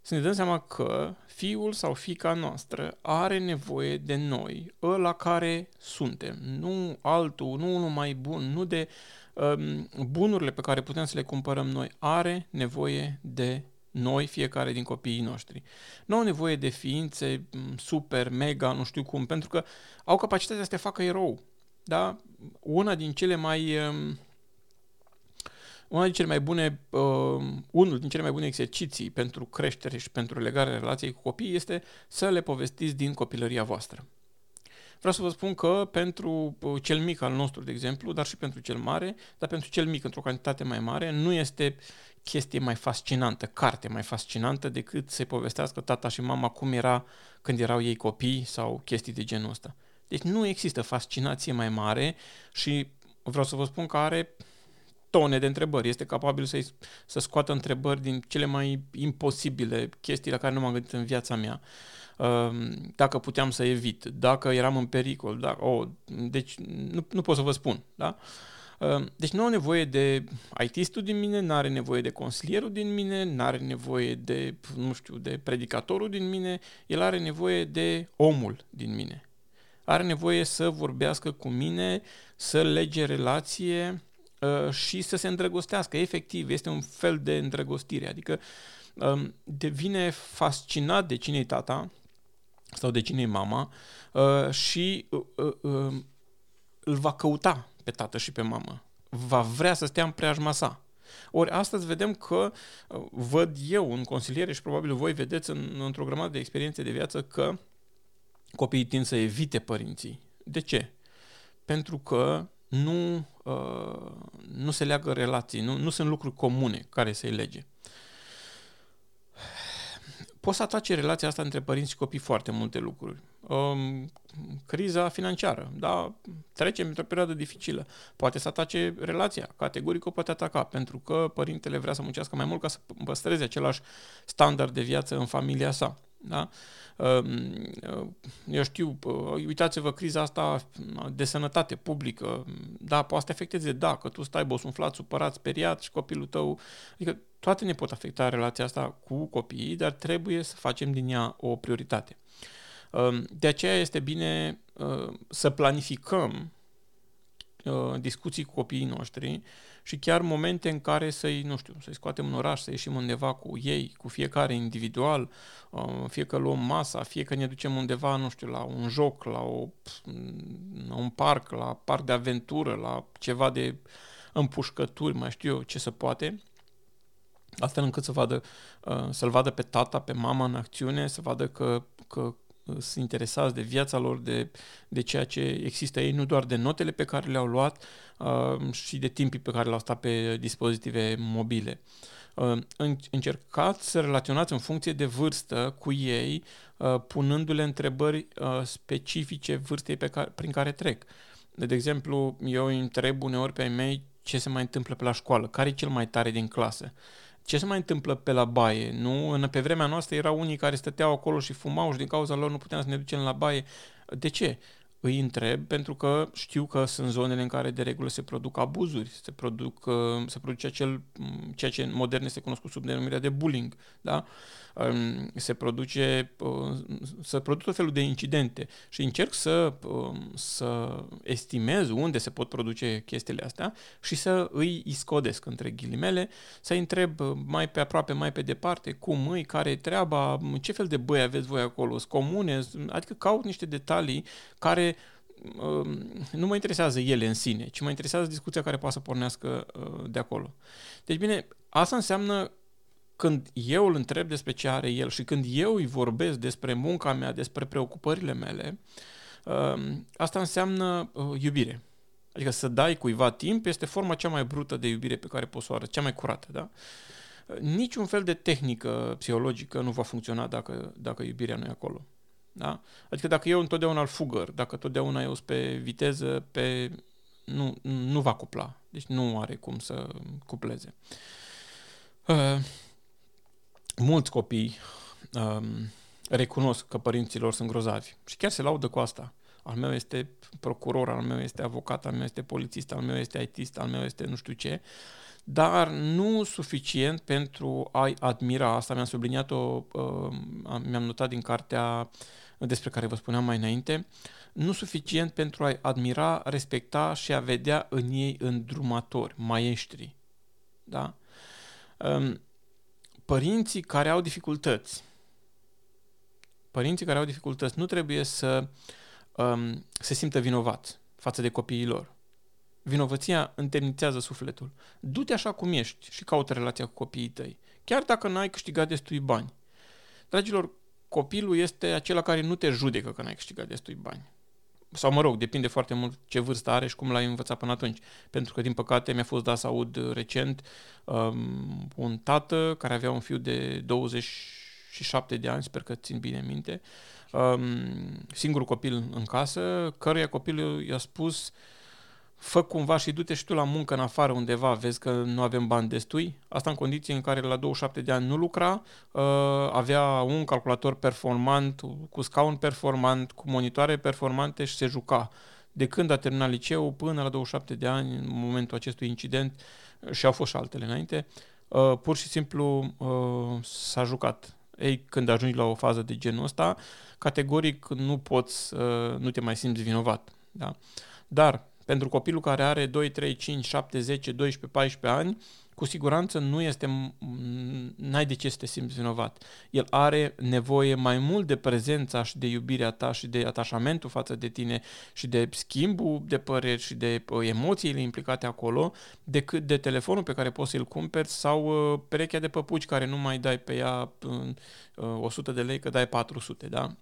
să 0.00 0.14
ne 0.14 0.20
dăm 0.20 0.32
seama 0.32 0.58
că 0.58 1.14
fiul 1.26 1.72
sau 1.72 1.94
fica 1.94 2.34
noastră 2.34 2.98
are 3.00 3.38
nevoie 3.38 3.96
de 3.96 4.16
noi, 4.16 4.74
ăla 4.82 5.12
care 5.12 5.68
suntem, 5.78 6.38
nu 6.42 6.98
altul, 7.00 7.58
nu 7.58 7.76
unul 7.76 7.90
mai 7.90 8.14
bun, 8.14 8.42
nu 8.42 8.64
de 8.64 8.88
um, 9.32 9.88
bunurile 10.06 10.50
pe 10.50 10.60
care 10.60 10.82
putem 10.82 11.04
să 11.04 11.16
le 11.16 11.22
cumpărăm 11.22 11.66
noi, 11.66 11.90
are 11.98 12.46
nevoie 12.50 13.18
de 13.22 13.62
noi, 13.96 14.26
fiecare 14.26 14.72
din 14.72 14.82
copiii 14.82 15.20
noștri. 15.20 15.62
Nu 16.06 16.16
au 16.16 16.22
nevoie 16.22 16.56
de 16.56 16.68
ființe 16.68 17.44
super, 17.76 18.28
mega, 18.28 18.72
nu 18.72 18.84
știu 18.84 19.02
cum, 19.02 19.26
pentru 19.26 19.48
că 19.48 19.64
au 20.04 20.16
capacitatea 20.16 20.62
să 20.62 20.68
te 20.68 20.76
facă 20.76 21.02
erou. 21.02 21.42
Da? 21.84 22.16
Una 22.60 22.94
din 22.94 23.12
cele 23.12 23.34
mai... 23.34 23.86
Um, 23.86 24.18
una 25.88 26.04
din 26.04 26.12
cele 26.12 26.28
mai 26.28 26.40
bune, 26.40 26.80
uh, 26.90 27.00
unul 27.70 27.98
din 27.98 28.08
cele 28.08 28.22
mai 28.22 28.32
bune 28.32 28.46
exerciții 28.46 29.10
pentru 29.10 29.44
creștere 29.44 29.98
și 29.98 30.10
pentru 30.10 30.40
legarea 30.40 30.78
relației 30.78 31.12
cu 31.12 31.20
copiii 31.22 31.54
este 31.54 31.82
să 32.08 32.28
le 32.28 32.40
povestiți 32.40 32.94
din 32.94 33.14
copilăria 33.14 33.64
voastră. 33.64 34.06
Vreau 34.98 35.12
să 35.12 35.22
vă 35.22 35.28
spun 35.28 35.54
că 35.54 35.88
pentru 35.90 36.56
uh, 36.60 36.82
cel 36.82 36.98
mic 36.98 37.20
al 37.20 37.32
nostru, 37.32 37.62
de 37.62 37.70
exemplu, 37.70 38.12
dar 38.12 38.26
și 38.26 38.36
pentru 38.36 38.60
cel 38.60 38.76
mare, 38.76 39.16
dar 39.38 39.48
pentru 39.48 39.68
cel 39.68 39.86
mic 39.86 40.04
într-o 40.04 40.20
cantitate 40.20 40.64
mai 40.64 40.80
mare, 40.80 41.10
nu 41.10 41.32
este 41.32 41.76
chestie 42.30 42.58
mai 42.58 42.74
fascinantă, 42.74 43.46
carte 43.46 43.88
mai 43.88 44.02
fascinantă 44.02 44.68
decât 44.68 45.10
să-i 45.10 45.24
povestească 45.24 45.80
tata 45.80 46.08
și 46.08 46.20
mama 46.20 46.48
cum 46.48 46.72
era 46.72 47.04
când 47.42 47.60
erau 47.60 47.82
ei 47.82 47.96
copii 47.96 48.44
sau 48.44 48.80
chestii 48.84 49.12
de 49.12 49.24
genul 49.24 49.50
ăsta. 49.50 49.74
Deci 50.08 50.22
nu 50.22 50.46
există 50.46 50.82
fascinație 50.82 51.52
mai 51.52 51.68
mare 51.68 52.16
și 52.52 52.86
vreau 53.22 53.44
să 53.44 53.56
vă 53.56 53.64
spun 53.64 53.86
că 53.86 53.96
are 53.96 54.36
tone 55.10 55.38
de 55.38 55.46
întrebări. 55.46 55.88
Este 55.88 56.06
capabil 56.06 56.44
să, 56.44 56.66
să 57.06 57.18
scoată 57.18 57.52
întrebări 57.52 58.02
din 58.02 58.22
cele 58.28 58.44
mai 58.44 58.82
imposibile 58.94 59.88
chestii 60.00 60.30
la 60.30 60.36
care 60.36 60.54
nu 60.54 60.60
m-am 60.60 60.72
gândit 60.72 60.92
în 60.92 61.04
viața 61.04 61.36
mea. 61.36 61.60
Ehm, 62.18 62.92
dacă 62.94 63.18
puteam 63.18 63.50
să 63.50 63.64
evit, 63.64 64.04
dacă 64.04 64.48
eram 64.48 64.76
în 64.76 64.86
pericol, 64.86 65.38
dacă, 65.38 65.64
oh, 65.64 65.88
deci 66.04 66.58
nu, 66.90 67.06
nu 67.10 67.22
pot 67.22 67.36
să 67.36 67.42
vă 67.42 67.52
spun. 67.52 67.82
Da? 67.94 68.06
Ehm, 68.06 68.24
deci 69.16 69.30
nu 69.30 69.42
au 69.42 69.48
nevoie 69.48 69.84
de 69.84 70.24
IT-stul 70.64 71.02
din 71.02 71.18
mine, 71.18 71.40
nu 71.40 71.52
are 71.52 71.68
nevoie 71.68 72.00
de 72.00 72.10
consilierul 72.10 72.72
din 72.72 72.94
mine, 72.94 73.24
nu 73.24 73.42
are 73.42 73.58
nevoie 73.58 74.14
de, 74.14 74.54
nu 74.76 74.92
știu, 74.92 75.18
de 75.18 75.40
predicatorul 75.42 76.10
din 76.10 76.28
mine, 76.28 76.60
el 76.86 77.00
are 77.00 77.18
nevoie 77.18 77.64
de 77.64 78.08
omul 78.16 78.64
din 78.70 78.94
mine. 78.94 79.28
Are 79.84 80.02
nevoie 80.02 80.44
să 80.44 80.70
vorbească 80.70 81.30
cu 81.32 81.48
mine, 81.48 82.02
să 82.36 82.62
lege 82.62 83.04
relație 83.04 84.02
uh, 84.40 84.70
și 84.70 85.02
să 85.02 85.16
se 85.16 85.28
îndrăgostească. 85.28 85.96
Efectiv, 85.96 86.50
este 86.50 86.68
un 86.68 86.80
fel 86.80 87.20
de 87.22 87.36
îndrăgostire. 87.36 88.08
Adică 88.08 88.40
um, 88.94 89.34
devine 89.44 90.10
fascinat 90.10 91.08
de 91.08 91.16
cine 91.16 91.38
e 91.38 91.44
tata 91.44 91.90
sau 92.72 92.90
de 92.90 93.00
cine 93.00 93.20
e 93.20 93.26
mama 93.26 93.72
uh, 94.12 94.50
și 94.50 95.06
uh, 95.10 95.52
uh, 95.60 95.94
îl 96.80 96.94
va 96.94 97.12
căuta 97.12 97.68
pe 97.86 97.92
tată 97.92 98.18
și 98.18 98.32
pe 98.32 98.42
mamă. 98.42 98.82
Va 99.08 99.40
vrea 99.40 99.74
să 99.74 99.86
stea 99.86 100.04
în 100.04 100.10
preajma 100.10 100.52
sa. 100.52 100.80
Ori 101.30 101.50
astăzi 101.50 101.86
vedem 101.86 102.14
că 102.14 102.52
uh, 102.88 103.04
văd 103.10 103.56
eu 103.68 103.92
în 103.92 104.04
consiliere 104.04 104.52
și 104.52 104.62
probabil 104.62 104.94
voi 104.94 105.12
vedeți 105.12 105.50
în, 105.50 105.80
într-o 105.84 106.04
grămadă 106.04 106.28
de 106.28 106.38
experiențe 106.38 106.82
de 106.82 106.90
viață 106.90 107.22
că 107.22 107.58
copiii 108.54 108.84
tind 108.84 109.04
să 109.04 109.16
evite 109.16 109.58
părinții. 109.58 110.20
De 110.44 110.60
ce? 110.60 110.90
Pentru 111.64 111.98
că 111.98 112.48
nu, 112.68 113.26
uh, 113.42 114.12
nu 114.48 114.70
se 114.70 114.84
leagă 114.84 115.12
relații, 115.12 115.60
nu, 115.60 115.76
nu 115.76 115.90
sunt 115.90 116.08
lucruri 116.08 116.34
comune 116.34 116.86
care 116.88 117.12
să-i 117.12 117.30
lege 117.30 117.66
poți 120.46 120.58
să 120.58 120.62
atace 120.62 120.94
relația 120.94 121.28
asta 121.28 121.42
între 121.42 121.60
părinți 121.60 121.90
și 121.90 121.96
copii 121.96 122.18
foarte 122.18 122.50
multe 122.50 122.78
lucruri. 122.78 123.22
Um, 123.40 124.12
criza 124.66 125.08
financiară, 125.08 125.72
da, 125.78 126.14
trecem 126.52 126.86
într-o 126.86 127.02
perioadă 127.02 127.34
dificilă. 127.34 127.86
Poate 128.16 128.38
să 128.38 128.48
atace 128.48 128.94
relația, 128.98 129.48
categoric 129.56 130.06
o 130.06 130.10
poate 130.10 130.30
ataca, 130.30 130.64
pentru 130.64 130.98
că 130.98 131.30
părintele 131.34 131.78
vrea 131.78 131.92
să 131.92 132.02
muncească 132.02 132.36
mai 132.36 132.44
mult 132.44 132.60
ca 132.60 132.68
să 132.68 132.78
păstreze 133.04 133.44
același 133.44 133.80
standard 134.24 134.74
de 134.74 134.82
viață 134.82 135.16
în 135.16 135.26
familia 135.26 135.70
sa. 135.70 135.98
Da? 136.16 136.48
Um, 136.96 137.54
eu 138.50 138.62
știu, 138.62 138.98
uitați-vă 139.34 139.92
criza 139.92 140.20
asta 140.20 140.62
de 141.12 141.24
sănătate 141.24 141.76
publică, 141.76 142.46
da, 142.78 143.02
poate 143.02 143.20
să 143.20 143.26
te 143.26 143.32
afecteze, 143.32 143.72
da, 143.72 143.96
că 143.96 144.08
tu 144.08 144.22
stai 144.22 144.44
bosunflat, 144.44 144.94
supărat, 144.94 145.34
speriat 145.34 145.80
și 145.80 145.90
copilul 145.90 146.26
tău, 146.26 146.58
adică 146.94 147.18
Toate 147.46 147.64
ne 147.64 147.72
pot 147.72 147.92
afecta 147.92 148.28
relația 148.28 148.64
asta 148.64 148.90
cu 149.04 149.24
copiii, 149.26 149.76
dar 149.76 149.92
trebuie 149.92 150.42
să 150.42 150.56
facem 150.56 150.92
din 150.92 151.08
ea 151.08 151.36
o 151.38 151.56
prioritate. 151.56 152.16
Um, 152.90 153.24
de 153.30 153.46
aceea 153.46 153.74
este 153.74 154.00
bine 154.00 154.58
uh, 154.72 155.12
să 155.28 155.50
planificăm 155.50 156.52
uh, 157.64 158.00
discuții 158.00 158.44
cu 158.44 158.54
copiii 158.54 158.84
noștri 158.84 159.42
și 159.82 159.98
chiar 159.98 160.20
momente 160.20 160.68
în 160.68 160.80
care 160.80 161.10
să-i, 161.10 161.42
nu 161.42 161.56
știu, 161.56 161.74
să-i 161.82 161.94
scoatem 161.94 162.26
în 162.26 162.34
oraș, 162.34 162.60
să 162.60 162.70
ieșim 162.70 162.94
undeva 162.94 163.34
cu 163.34 163.58
ei, 163.58 163.94
cu 163.96 164.08
fiecare 164.08 164.54
individual, 164.54 165.30
uh, 165.70 166.04
fie 166.08 166.24
că 166.24 166.36
luăm 166.36 166.58
masa, 166.58 167.02
fie 167.02 167.22
că 167.22 167.34
ne 167.34 167.46
ducem 167.46 167.76
undeva, 167.76 168.16
nu 168.16 168.28
știu, 168.28 168.46
la 168.46 168.62
un 168.62 168.88
joc, 168.88 169.24
la, 169.24 169.40
o, 169.40 169.68
la 170.88 170.94
un 170.94 171.10
parc, 171.10 171.50
la 171.50 171.80
parc 171.84 172.04
de 172.04 172.12
aventură, 172.12 172.74
la 172.74 173.04
ceva 173.18 173.50
de 173.50 173.74
împușcături, 174.32 175.16
mai 175.16 175.30
știu 175.30 175.54
eu 175.54 175.62
ce 175.62 175.78
se 175.78 175.90
poate, 175.90 176.40
astfel 177.58 177.84
încât 177.84 178.04
să 178.04 178.12
vadă, 178.12 178.42
să-l 179.10 179.30
vadă 179.30 179.50
pe 179.50 179.62
tata, 179.62 180.00
pe 180.00 180.12
mama 180.12 180.44
în 180.44 180.54
acțiune, 180.54 181.06
să 181.06 181.20
vadă 181.20 181.48
că, 181.48 181.82
că 182.06 182.34
sunt 182.66 183.02
interesați 183.02 183.54
de 183.54 183.60
viața 183.60 183.98
lor, 183.98 184.18
de, 184.18 184.50
de 184.88 185.00
ceea 185.00 185.24
ce 185.24 185.40
există 185.40 186.00
ei, 186.00 186.12
nu 186.12 186.24
doar 186.24 186.44
de 186.44 186.56
notele 186.56 186.90
pe 186.90 187.04
care 187.04 187.30
le-au 187.30 187.46
luat 187.46 187.84
uh, 188.18 188.72
și 188.72 188.98
de 188.98 189.08
timpii 189.08 189.38
pe 189.38 189.50
care 189.50 189.66
le-au 189.68 189.78
stat 189.78 190.00
pe 190.00 190.36
dispozitive 190.36 191.16
mobile. 191.18 191.80
Uh, 192.34 192.58
încercați 193.10 193.90
să 193.90 194.00
relaționați 194.00 194.52
în 194.52 194.58
funcție 194.58 194.92
de 194.92 195.04
vârstă 195.04 195.76
cu 195.78 195.92
ei, 195.92 196.42
uh, 196.76 197.00
punându-le 197.06 197.62
întrebări 197.62 198.26
uh, 198.40 198.62
specifice 198.64 199.56
vârstei 199.56 199.96
pe 199.96 200.08
care, 200.08 200.32
prin 200.34 200.50
care 200.50 200.72
trec. 200.72 201.04
De 201.54 201.74
exemplu, 201.74 202.36
eu 202.44 202.66
îi 202.66 202.78
întreb 202.78 203.22
uneori 203.22 203.52
pe 203.52 203.62
ai 203.62 203.68
mei 203.68 204.02
ce 204.22 204.38
se 204.38 204.48
mai 204.48 204.62
întâmplă 204.62 204.94
pe 204.94 205.04
la 205.04 205.12
școală, 205.12 205.48
care 205.48 205.68
e 205.68 205.72
cel 205.72 205.88
mai 205.88 206.08
tare 206.08 206.30
din 206.30 206.48
clasă. 206.48 206.92
Uh, 206.94 207.25
ce 207.46 207.58
se 207.58 207.66
mai 207.66 207.76
întâmplă 207.76 208.14
pe 208.14 208.32
la 208.32 208.44
baie? 208.44 208.92
Nu? 208.92 209.28
În, 209.28 209.48
pe 209.48 209.60
vremea 209.60 209.86
noastră 209.86 210.16
erau 210.16 210.38
unii 210.40 210.56
care 210.56 210.76
stăteau 210.76 211.12
acolo 211.12 211.40
și 211.40 211.52
fumau 211.52 211.92
și 211.92 211.98
din 211.98 212.06
cauza 212.06 212.34
lor 212.34 212.50
nu 212.50 212.56
puteam 212.56 212.82
să 212.82 212.88
ne 212.88 212.96
ducem 212.96 213.20
la 213.20 213.32
baie. 213.32 213.64
De 214.18 214.28
ce? 214.28 214.58
Îi 215.00 215.18
întreb 215.18 215.66
pentru 215.66 215.94
că 215.94 216.30
știu 216.32 216.66
că 216.66 216.84
sunt 216.84 217.10
zonele 217.10 217.42
în 217.42 217.48
care 217.48 217.70
de 217.70 217.82
regulă 217.82 218.08
se 218.08 218.22
produc 218.22 218.58
abuzuri, 218.58 219.10
se, 219.22 219.30
produc, 219.30 219.86
uh, 219.86 219.94
se 220.26 220.38
produce 220.38 220.66
acel, 220.66 221.02
ceea 221.54 221.70
ce 221.70 221.82
în 221.82 221.94
modern 221.94 222.24
este 222.24 222.40
cunoscut 222.40 222.70
sub 222.70 222.84
denumirea 222.84 223.18
de 223.18 223.28
bullying. 223.28 223.76
Da? 224.00 224.24
se 225.34 225.54
produce, 225.54 226.32
uh, 226.38 226.76
să 227.22 227.38
produc 227.38 227.62
tot 227.62 227.74
felul 227.74 227.92
de 227.92 228.00
incidente 228.00 228.68
și 228.88 229.02
încerc 229.02 229.34
să, 229.34 229.72
um, 229.86 230.30
să 230.34 231.00
estimez 231.22 231.90
unde 231.90 232.18
se 232.18 232.30
pot 232.30 232.48
produce 232.48 233.02
chestiile 233.06 233.44
astea 233.44 233.74
și 234.02 234.14
să 234.14 234.48
îi 234.52 234.82
iscodesc 234.84 235.46
între 235.46 235.70
ghilimele, 235.70 236.28
să 236.60 236.74
întreb 236.74 237.20
mai 237.46 237.70
pe 237.70 237.80
aproape, 237.80 238.12
mai 238.12 238.32
pe 238.32 238.42
departe, 238.42 238.92
cum 238.92 239.28
îi, 239.28 239.44
care 239.44 239.70
e 239.70 239.76
treaba, 239.76 240.38
ce 240.60 240.72
fel 240.72 240.86
de 240.86 240.96
băi 240.96 241.20
aveți 241.22 241.46
voi 241.46 241.60
acolo, 241.60 241.98
sunt 241.98 242.10
comune, 242.10 242.60
adică 242.88 243.14
caut 243.14 243.44
niște 243.44 243.66
detalii 243.66 244.24
care 244.58 244.86
um, 244.86 244.95
nu 246.32 246.46
mă 246.46 246.54
interesează 246.54 247.00
ele 247.00 247.26
în 247.26 247.34
sine, 247.34 247.68
ci 247.68 247.80
mă 247.80 247.88
interesează 247.88 248.28
discuția 248.28 248.62
care 248.62 248.76
poate 248.76 248.94
să 248.94 249.00
pornească 249.00 249.66
uh, 249.74 250.10
de 250.10 250.18
acolo. 250.18 250.54
Deci 251.04 251.16
bine, 251.16 251.46
asta 251.68 251.96
înseamnă 251.96 252.50
când 253.16 253.50
eu 253.52 253.86
îl 253.86 253.94
întreb 253.94 254.28
despre 254.28 254.52
ce 254.52 254.68
are 254.68 254.90
el 254.90 255.08
și 255.08 255.24
când 255.24 255.44
eu 255.48 255.74
îi 255.74 255.86
vorbesc 255.86 256.38
despre 256.38 256.74
munca 256.74 257.12
mea, 257.12 257.32
despre 257.32 257.64
preocupările 257.64 258.32
mele, 258.32 258.78
um, 259.44 260.06
asta 260.16 260.38
înseamnă 260.38 261.10
uh, 261.12 261.42
iubire. 261.42 261.80
Adică 262.32 262.50
să 262.50 262.68
dai 262.68 262.96
cuiva 262.96 263.30
timp 263.30 263.66
este 263.66 263.86
forma 263.86 264.14
cea 264.14 264.28
mai 264.28 264.44
brută 264.44 264.76
de 264.76 264.88
iubire 264.88 265.16
pe 265.16 265.26
care 265.26 265.46
poți 265.46 265.66
să 265.66 265.72
o 265.72 265.74
arăți, 265.74 265.90
cea 265.90 266.00
mai 266.00 266.12
curată, 266.12 266.48
da? 266.50 266.68
Niciun 267.60 268.06
fel 268.06 268.22
de 268.22 268.34
tehnică 268.34 269.14
psihologică 269.18 269.80
nu 269.80 269.90
va 269.90 270.02
funcționa 270.02 270.46
dacă, 270.46 270.92
dacă 270.96 271.22
iubirea 271.22 271.56
nu 271.56 271.64
e 271.64 271.68
acolo. 271.68 272.04
Da? 272.58 272.80
Adică 273.10 273.28
dacă 273.28 273.48
eu 273.48 273.60
întotdeauna 273.60 274.00
îl 274.00 274.06
fugăr, 274.06 274.50
dacă 274.50 274.76
totdeauna 274.76 275.22
eu 275.22 275.34
sunt 275.34 275.46
pe 275.46 275.74
viteză, 275.74 276.44
pe... 276.50 276.90
Nu, 277.44 277.76
nu 277.82 278.20
va 278.20 278.34
cupla. 278.34 278.80
Deci 278.90 279.06
nu 279.06 279.40
are 279.40 279.54
cum 279.54 279.78
să 279.78 280.08
cupleze. 280.46 280.94
Uh, 282.26 282.58
mulți 283.96 284.30
copii 284.30 284.76
um, 285.32 285.64
recunosc 286.28 286.88
că 286.88 286.98
părinților 286.98 287.52
sunt 287.52 287.68
grozavi 287.68 288.14
și 288.26 288.36
chiar 288.36 288.50
se 288.50 288.62
laudă 288.62 288.88
cu 288.88 288.98
asta. 288.98 289.32
Al 289.62 289.76
meu 289.76 289.94
este 289.94 290.30
procuror, 290.60 291.08
al 291.08 291.22
meu 291.22 291.40
este 291.40 291.62
avocat, 291.62 292.06
al 292.06 292.12
meu 292.12 292.24
este 292.24 292.42
polițist, 292.42 292.92
al 292.92 293.02
meu 293.02 293.16
este 293.16 293.42
ITist, 293.42 293.78
al 293.78 293.88
meu 293.88 294.02
este 294.02 294.24
nu 294.24 294.36
știu 294.36 294.52
ce, 294.52 294.80
dar 295.44 295.88
nu 295.88 296.44
suficient 296.44 297.20
pentru 297.20 297.88
a-i 297.92 298.14
admira. 298.20 298.74
Asta 298.74 298.94
mi-am 298.94 299.06
subliniat-o, 299.06 299.84
uh, 299.92 300.36
mi-am 300.84 301.02
notat 301.02 301.28
din 301.28 301.40
cartea 301.40 302.10
despre 302.58 302.90
care 302.90 303.06
vă 303.06 303.14
spuneam 303.14 303.44
mai 303.44 303.56
înainte, 303.56 304.06
nu 304.52 304.72
suficient 304.72 305.32
pentru 305.32 305.64
a-i 305.64 305.78
admira, 305.82 306.42
respecta 306.44 307.14
și 307.14 307.32
a 307.32 307.40
vedea 307.40 307.86
în 307.90 308.10
ei 308.10 308.36
îndrumatori, 308.38 309.34
maestri. 309.36 310.16
Da? 310.84 311.14
Um, 311.96 312.40
părinții 313.24 313.80
care 313.80 314.08
au 314.08 314.20
dificultăți, 314.20 315.04
părinții 316.70 317.06
care 317.06 317.18
au 317.18 317.24
dificultăți 317.24 317.78
nu 317.78 317.86
trebuie 317.86 318.22
să 318.22 318.68
um, 319.32 319.84
se 320.00 320.14
simtă 320.14 320.38
vinovați 320.38 320.98
față 321.16 321.42
de 321.42 321.48
copiii 321.48 321.86
lor. 321.86 322.14
Vinovăția 322.82 323.52
întemnițează 323.54 324.18
sufletul. 324.18 324.70
Du-te 325.00 325.32
așa 325.32 325.52
cum 325.52 325.72
ești 325.72 326.10
și 326.10 326.24
caută 326.24 326.52
relația 326.52 326.86
cu 326.86 326.92
copiii 326.92 327.28
tăi, 327.28 327.58
chiar 327.84 328.02
dacă 328.02 328.28
n-ai 328.28 328.50
câștigat 328.50 328.88
destui 328.88 329.20
bani. 329.20 329.52
Dragilor, 330.28 330.70
copilul 331.08 331.56
este 331.56 331.86
acela 331.86 332.20
care 332.20 332.40
nu 332.40 332.54
te 332.54 332.70
judecă 332.70 333.12
că 333.12 333.22
n-ai 333.22 333.34
câștigat 333.34 333.68
destui 333.68 333.94
bani 333.94 334.34
sau 334.96 335.12
mă 335.12 335.20
rog, 335.20 335.36
depinde 335.36 335.66
foarte 335.66 335.94
mult 335.94 336.18
ce 336.28 336.40
vârstă 336.40 336.70
are 336.70 336.86
și 336.86 336.96
cum 336.96 337.12
l-ai 337.12 337.24
învățat 337.24 337.58
până 337.58 337.72
atunci. 337.72 337.98
Pentru 338.30 338.54
că, 338.54 338.60
din 338.60 338.72
păcate, 338.72 339.12
mi-a 339.12 339.24
fost 339.24 339.44
dat 339.44 339.58
să 339.58 339.66
aud 339.66 340.12
recent 340.12 340.62
um, 341.04 341.88
un 341.96 342.18
tată 342.18 342.74
care 342.78 342.94
avea 342.94 343.10
un 343.10 343.20
fiu 343.20 343.36
de 343.36 343.82
27 343.84 345.36
de 345.36 345.48
ani, 345.48 345.62
sper 345.62 345.82
că 345.82 345.94
țin 345.94 346.18
bine 346.18 346.44
minte, 346.46 346.80
um, 347.32 347.66
singur 348.34 348.64
copil 348.64 349.08
în 349.14 349.24
casă, 349.24 349.94
căruia 349.98 350.26
copilul 350.26 350.82
i-a 350.82 350.98
spus 350.98 351.48
uh, 351.48 351.54
fă 352.46 352.62
cumva 352.62 352.96
și 352.96 353.12
du-te 353.12 353.34
și 353.34 353.44
tu 353.44 353.54
la 353.54 353.64
muncă 353.64 353.94
în 353.94 354.00
afară 354.00 354.32
undeva, 354.32 354.72
vezi 354.72 354.98
că 354.98 355.10
nu 355.10 355.42
avem 355.42 355.66
bani 355.66 355.88
destui. 355.88 356.38
Asta 356.48 356.70
în 356.70 356.76
condiții 356.76 357.14
în 357.14 357.20
care 357.20 357.40
la 357.40 357.56
27 357.56 358.00
de 358.00 358.12
ani 358.12 358.26
nu 358.26 358.36
lucra, 358.36 358.82
uh, 359.10 359.22
avea 359.72 360.02
un 360.02 360.44
calculator 360.44 360.94
performant, 360.94 361.80
cu 362.10 362.22
scaun 362.22 362.56
performant, 362.56 363.32
cu 363.32 363.50
monitoare 363.50 363.96
performante 363.96 364.64
și 364.64 364.76
se 364.76 364.86
juca. 364.86 365.30
De 365.72 365.86
când 365.86 366.10
a 366.10 366.16
terminat 366.16 366.50
liceul 366.50 366.92
până 366.92 367.22
la 367.22 367.28
27 367.28 367.74
de 367.74 367.86
ani, 367.86 368.16
în 368.16 368.24
momentul 368.28 368.76
acestui 368.76 369.08
incident, 369.08 369.60
și 370.10 370.26
au 370.26 370.32
fost 370.32 370.50
și 370.50 370.56
altele 370.56 370.84
înainte, 370.84 371.26
uh, 371.68 371.92
pur 372.02 372.16
și 372.16 372.28
simplu 372.28 372.94
uh, 372.96 373.64
s-a 373.64 374.04
jucat. 374.04 374.56
Ei, 374.78 375.04
când 375.08 375.28
ajungi 375.28 375.56
la 375.56 375.64
o 375.64 375.74
fază 375.74 376.02
de 376.02 376.16
genul 376.16 376.44
ăsta, 376.44 376.76
categoric 377.18 377.86
nu 377.88 378.18
poți, 378.18 378.74
nu 379.18 379.30
te 379.30 379.40
mai 379.40 379.56
simți 379.56 379.82
vinovat. 379.82 380.28
Da? 380.50 380.76
Dar 381.28 381.64
pentru 381.86 382.08
copilul 382.08 382.40
care 382.40 382.62
are 382.62 382.86
2, 382.86 383.10
3, 383.10 383.36
5, 383.36 383.64
7, 383.64 384.00
10, 384.00 384.32
12, 384.32 384.66
14 384.72 385.20
ani, 385.20 385.36
cu 385.74 385.84
siguranță 385.84 386.38
nu 386.38 386.60
este, 386.60 387.14
n-ai 387.96 388.26
de 388.26 388.34
ce 388.34 388.48
să 388.48 388.56
te 388.56 388.66
simți 388.66 388.94
vinovat. 388.94 389.42
El 389.70 389.86
are 389.90 390.34
nevoie 390.38 390.94
mai 390.94 391.18
mult 391.18 391.46
de 391.46 391.56
prezența 391.56 392.22
și 392.22 392.38
de 392.38 392.46
iubirea 392.46 392.90
ta 392.90 393.12
și 393.12 393.26
de 393.26 393.44
atașamentul 393.46 394.10
față 394.10 394.36
de 394.36 394.48
tine 394.48 394.82
și 395.12 395.26
de 395.26 395.48
schimbul 395.52 396.22
de 396.26 396.38
păreri 396.38 396.80
și 396.80 396.94
de 396.94 397.24
uh, 397.30 397.48
emoțiile 397.48 398.00
implicate 398.00 398.46
acolo, 398.46 398.92
decât 399.24 399.66
de 399.66 399.76
telefonul 399.76 400.22
pe 400.22 400.34
care 400.34 400.50
poți 400.50 400.70
să-l 400.70 400.84
cumperi 400.84 401.28
sau 401.28 401.92
uh, 401.92 402.00
perechea 402.08 402.38
de 402.38 402.48
păpuci 402.48 402.84
care 402.84 403.06
nu 403.06 403.18
mai 403.18 403.38
dai 403.38 403.58
pe 403.58 403.74
ea 403.76 404.12
100 405.20 405.50
uh, 405.50 405.56
de 405.56 405.62
lei, 405.62 405.78
că 405.78 405.90
dai 405.90 406.06
400, 406.08 406.66
da? 406.66 406.96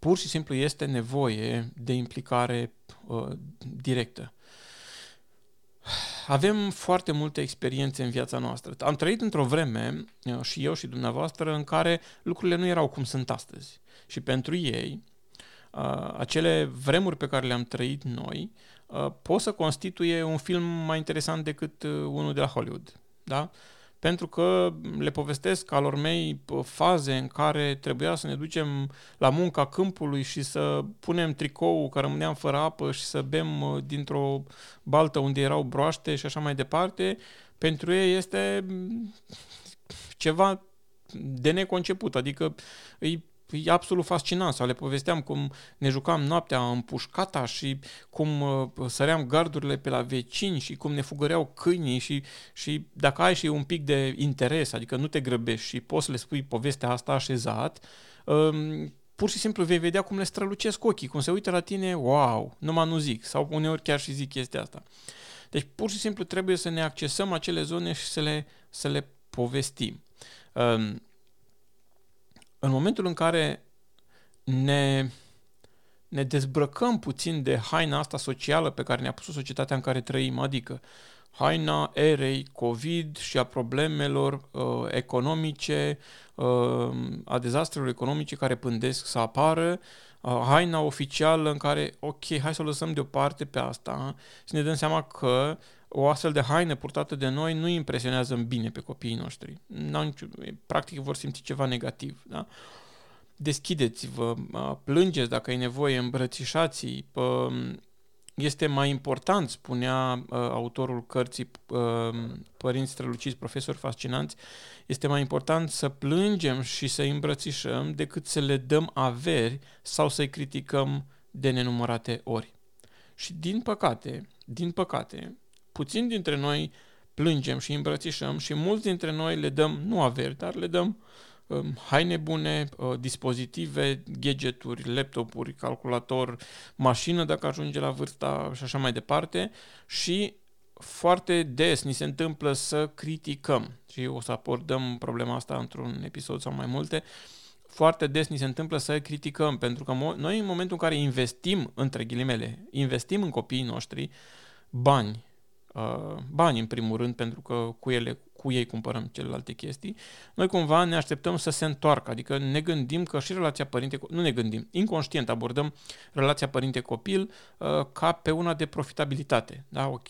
Um, 0.00 0.08
pur 0.08 0.18
și 0.18 0.28
simplu 0.28 0.54
este 0.54 0.84
nevoie 0.84 1.72
de 1.74 1.92
implicare 1.92 2.72
uh, 3.06 3.28
directă. 3.60 4.32
Avem 6.26 6.70
foarte 6.70 7.12
multe 7.12 7.40
experiențe 7.40 8.04
în 8.04 8.10
viața 8.10 8.38
noastră. 8.38 8.74
Am 8.78 8.94
trăit 8.94 9.20
într-o 9.20 9.44
vreme, 9.44 10.04
uh, 10.24 10.40
și 10.42 10.64
eu 10.64 10.74
și 10.74 10.86
dumneavoastră, 10.86 11.54
în 11.54 11.64
care 11.64 12.00
lucrurile 12.22 12.56
nu 12.56 12.66
erau 12.66 12.88
cum 12.88 13.04
sunt 13.04 13.30
astăzi. 13.30 13.80
Și 14.06 14.20
pentru 14.20 14.56
ei, 14.56 15.02
uh, 15.70 16.14
acele 16.16 16.64
vremuri 16.64 17.16
pe 17.16 17.28
care 17.28 17.46
le-am 17.46 17.64
trăit 17.64 18.02
noi 18.02 18.50
uh, 18.86 19.12
pot 19.22 19.40
să 19.40 19.52
constituie 19.52 20.22
un 20.22 20.36
film 20.36 20.62
mai 20.62 20.96
interesant 20.96 21.44
decât 21.44 21.82
uh, 21.82 21.90
unul 21.90 22.32
de 22.34 22.40
la 22.40 22.46
Hollywood. 22.46 22.92
Da? 23.24 23.50
Pentru 24.00 24.26
că 24.26 24.72
le 24.98 25.10
povestesc 25.10 25.72
alor 25.72 25.94
mei 25.94 26.40
faze 26.62 27.16
în 27.16 27.26
care 27.26 27.74
trebuia 27.74 28.14
să 28.14 28.26
ne 28.26 28.34
ducem 28.34 28.90
la 29.18 29.30
munca 29.30 29.66
câmpului 29.66 30.22
și 30.22 30.42
să 30.42 30.84
punem 31.00 31.34
tricou 31.34 31.88
că 31.88 32.00
rămâneam 32.00 32.34
fără 32.34 32.56
apă 32.56 32.92
și 32.92 33.02
să 33.02 33.22
bem 33.22 33.62
uh, 33.62 33.82
dintr-o 33.86 34.42
baltă 34.82 35.18
unde 35.18 35.40
erau 35.40 35.62
broaște 35.62 36.14
și 36.14 36.26
așa 36.26 36.40
mai 36.40 36.54
departe, 36.54 37.16
pentru 37.58 37.92
ei 37.92 38.14
este 38.16 38.64
mm, 38.68 39.14
ceva 40.16 40.62
de 41.14 41.50
neconceput, 41.50 42.14
adică 42.14 42.54
îi 42.98 43.24
e 43.52 43.70
absolut 43.70 44.04
fascinant. 44.04 44.54
Sau 44.54 44.66
le 44.66 44.72
povesteam 44.72 45.20
cum 45.20 45.52
ne 45.78 45.88
jucam 45.88 46.22
noaptea 46.22 46.60
în 46.70 46.80
pușcata 46.80 47.44
și 47.44 47.78
cum 48.10 48.40
uh, 48.40 48.68
săream 48.86 49.26
gardurile 49.26 49.76
pe 49.76 49.88
la 49.88 50.02
vecini 50.02 50.58
și 50.58 50.74
cum 50.74 50.92
ne 50.92 51.00
fugăreau 51.00 51.46
câinii 51.46 51.98
și, 51.98 52.22
și 52.52 52.86
dacă 52.92 53.22
ai 53.22 53.34
și 53.34 53.46
un 53.46 53.62
pic 53.62 53.84
de 53.84 54.14
interes, 54.16 54.72
adică 54.72 54.96
nu 54.96 55.06
te 55.06 55.20
grăbești 55.20 55.66
și 55.66 55.80
poți 55.80 56.04
să 56.04 56.10
le 56.10 56.18
spui 56.18 56.42
povestea 56.42 56.90
asta 56.90 57.12
așezat, 57.12 57.84
um, 58.24 58.94
pur 59.14 59.30
și 59.30 59.38
simplu 59.38 59.64
vei 59.64 59.78
vedea 59.78 60.02
cum 60.02 60.16
le 60.16 60.24
strălucesc 60.24 60.84
ochii, 60.84 61.08
cum 61.08 61.20
se 61.20 61.30
uită 61.30 61.50
la 61.50 61.60
tine, 61.60 61.94
wow, 61.94 62.56
numai 62.58 62.88
nu 62.88 62.98
zic, 62.98 63.24
sau 63.24 63.48
uneori 63.50 63.82
chiar 63.82 64.00
și 64.00 64.12
zic 64.12 64.28
chestia 64.28 64.60
asta. 64.60 64.82
Deci 65.50 65.66
pur 65.74 65.90
și 65.90 65.98
simplu 65.98 66.24
trebuie 66.24 66.56
să 66.56 66.68
ne 66.68 66.82
accesăm 66.82 67.32
acele 67.32 67.62
zone 67.62 67.92
și 67.92 68.04
să 68.04 68.20
le, 68.20 68.46
să 68.70 68.88
le 68.88 69.08
povestim. 69.30 70.02
Um, 70.52 71.02
în 72.60 72.70
momentul 72.70 73.06
în 73.06 73.14
care 73.14 73.64
ne, 74.44 75.10
ne 76.08 76.22
dezbrăcăm 76.22 76.98
puțin 76.98 77.42
de 77.42 77.56
haina 77.56 77.98
asta 77.98 78.18
socială 78.18 78.70
pe 78.70 78.82
care 78.82 79.02
ne-a 79.02 79.12
pus 79.12 79.24
societatea 79.24 79.76
în 79.76 79.82
care 79.82 80.00
trăim, 80.00 80.38
adică 80.38 80.80
haina 81.30 81.90
erei 81.94 82.46
COVID 82.52 83.16
și 83.16 83.38
a 83.38 83.44
problemelor 83.44 84.48
uh, 84.50 84.86
economice, 84.88 85.98
uh, 86.34 86.90
a 87.24 87.38
dezastrelor 87.38 87.88
economice 87.88 88.36
care 88.36 88.54
pândesc 88.54 89.06
să 89.06 89.18
apară, 89.18 89.80
uh, 90.20 90.42
haina 90.46 90.80
oficială 90.80 91.50
în 91.50 91.56
care, 91.56 91.94
ok, 91.98 92.38
hai 92.42 92.54
să 92.54 92.62
o 92.62 92.64
lăsăm 92.64 92.92
deoparte 92.92 93.44
pe 93.44 93.58
asta 93.58 94.14
și 94.48 94.54
ne 94.54 94.62
dăm 94.62 94.74
seama 94.74 95.02
că 95.02 95.58
o 95.92 96.08
astfel 96.08 96.32
de 96.32 96.40
haină 96.40 96.74
purtată 96.74 97.14
de 97.14 97.28
noi 97.28 97.54
nu 97.54 97.68
impresionează 97.68 98.34
în 98.34 98.46
bine 98.46 98.70
pe 98.70 98.80
copiii 98.80 99.14
noștri. 99.14 99.60
N-au 99.66 100.02
nicio, 100.02 100.26
practic 100.66 100.98
vor 100.98 101.16
simți 101.16 101.42
ceva 101.42 101.66
negativ. 101.66 102.22
Da? 102.26 102.46
Deschideți-vă, 103.36 104.34
plângeți 104.84 105.28
dacă 105.28 105.50
e 105.50 105.56
nevoie, 105.56 105.98
îmbrățișați 105.98 107.04
este 108.34 108.66
mai 108.66 108.90
important, 108.90 109.50
spunea 109.50 110.12
uh, 110.12 110.38
autorul 110.38 111.06
cărții 111.06 111.50
uh, 111.68 111.78
Părinți 112.56 112.90
străluciți, 112.90 113.36
profesori 113.36 113.78
fascinanți, 113.78 114.36
este 114.86 115.06
mai 115.06 115.20
important 115.20 115.70
să 115.70 115.88
plângem 115.88 116.62
și 116.62 116.88
să 116.88 117.02
îi 117.02 117.10
îmbrățișăm 117.10 117.92
decât 117.92 118.26
să 118.26 118.40
le 118.40 118.56
dăm 118.56 118.90
averi 118.94 119.58
sau 119.82 120.08
să-i 120.08 120.30
criticăm 120.30 121.04
de 121.30 121.50
nenumărate 121.50 122.20
ori. 122.24 122.54
Și 123.14 123.32
din 123.32 123.60
păcate, 123.60 124.28
din 124.44 124.70
păcate, 124.70 125.36
puțin 125.80 126.08
dintre 126.08 126.36
noi 126.36 126.72
plângem 127.14 127.58
și 127.58 127.72
îmbrățișăm 127.72 128.38
și 128.38 128.54
mulți 128.54 128.82
dintre 128.82 129.12
noi 129.12 129.36
le 129.36 129.48
dăm, 129.48 129.80
nu 129.86 130.02
averi, 130.02 130.36
dar 130.36 130.54
le 130.54 130.66
dăm 130.66 131.02
um, 131.46 131.78
haine 131.86 132.16
bune, 132.16 132.68
uh, 132.76 132.98
dispozitive, 132.98 134.02
gadgeturi, 134.20 134.94
laptopuri, 134.94 135.54
calculator, 135.54 136.36
mașină 136.74 137.24
dacă 137.24 137.46
ajunge 137.46 137.80
la 137.80 137.90
vârsta 137.90 138.50
și 138.54 138.62
așa 138.62 138.78
mai 138.78 138.92
departe 138.92 139.50
și 139.86 140.34
foarte 140.74 141.42
des 141.42 141.82
ni 141.82 141.92
se 141.92 142.04
întâmplă 142.04 142.52
să 142.52 142.86
criticăm 142.86 143.78
și 143.92 144.06
o 144.06 144.20
să 144.20 144.32
abordăm 144.32 144.96
problema 144.98 145.34
asta 145.34 145.56
într-un 145.56 146.02
episod 146.04 146.40
sau 146.40 146.52
mai 146.52 146.66
multe, 146.66 147.02
foarte 147.66 148.06
des 148.06 148.28
ni 148.28 148.36
se 148.36 148.44
întâmplă 148.44 148.78
să 148.78 149.00
criticăm, 149.00 149.58
pentru 149.58 149.84
că 149.84 149.92
noi 150.16 150.38
în 150.38 150.46
momentul 150.46 150.76
în 150.80 150.88
care 150.88 151.00
investim, 151.00 151.72
între 151.74 152.04
ghilimele, 152.04 152.68
investim 152.70 153.22
în 153.22 153.30
copiii 153.30 153.62
noștri 153.62 154.10
bani, 154.70 155.28
Uh, 155.74 156.16
bani 156.30 156.60
în 156.60 156.66
primul 156.66 156.96
rând, 156.96 157.14
pentru 157.14 157.40
că 157.40 157.74
cu, 157.78 157.90
ele, 157.90 158.18
cu 158.32 158.52
ei 158.52 158.66
cumpărăm 158.66 159.04
celelalte 159.12 159.52
chestii, 159.52 159.96
noi 160.34 160.48
cumva 160.48 160.84
ne 160.84 160.96
așteptăm 160.96 161.36
să 161.36 161.50
se 161.50 161.64
întoarcă, 161.64 162.10
adică 162.10 162.38
ne 162.38 162.60
gândim 162.60 163.04
că 163.04 163.20
și 163.20 163.32
relația 163.32 163.66
părinte, 163.66 163.98
nu 164.08 164.20
ne 164.20 164.32
gândim, 164.32 164.68
inconștient 164.70 165.28
abordăm 165.28 165.74
relația 166.12 166.48
părinte-copil 166.48 167.30
uh, 167.58 167.86
ca 167.92 168.12
pe 168.12 168.30
una 168.30 168.54
de 168.54 168.66
profitabilitate, 168.66 169.64
da, 169.68 169.88
ok, 169.88 170.08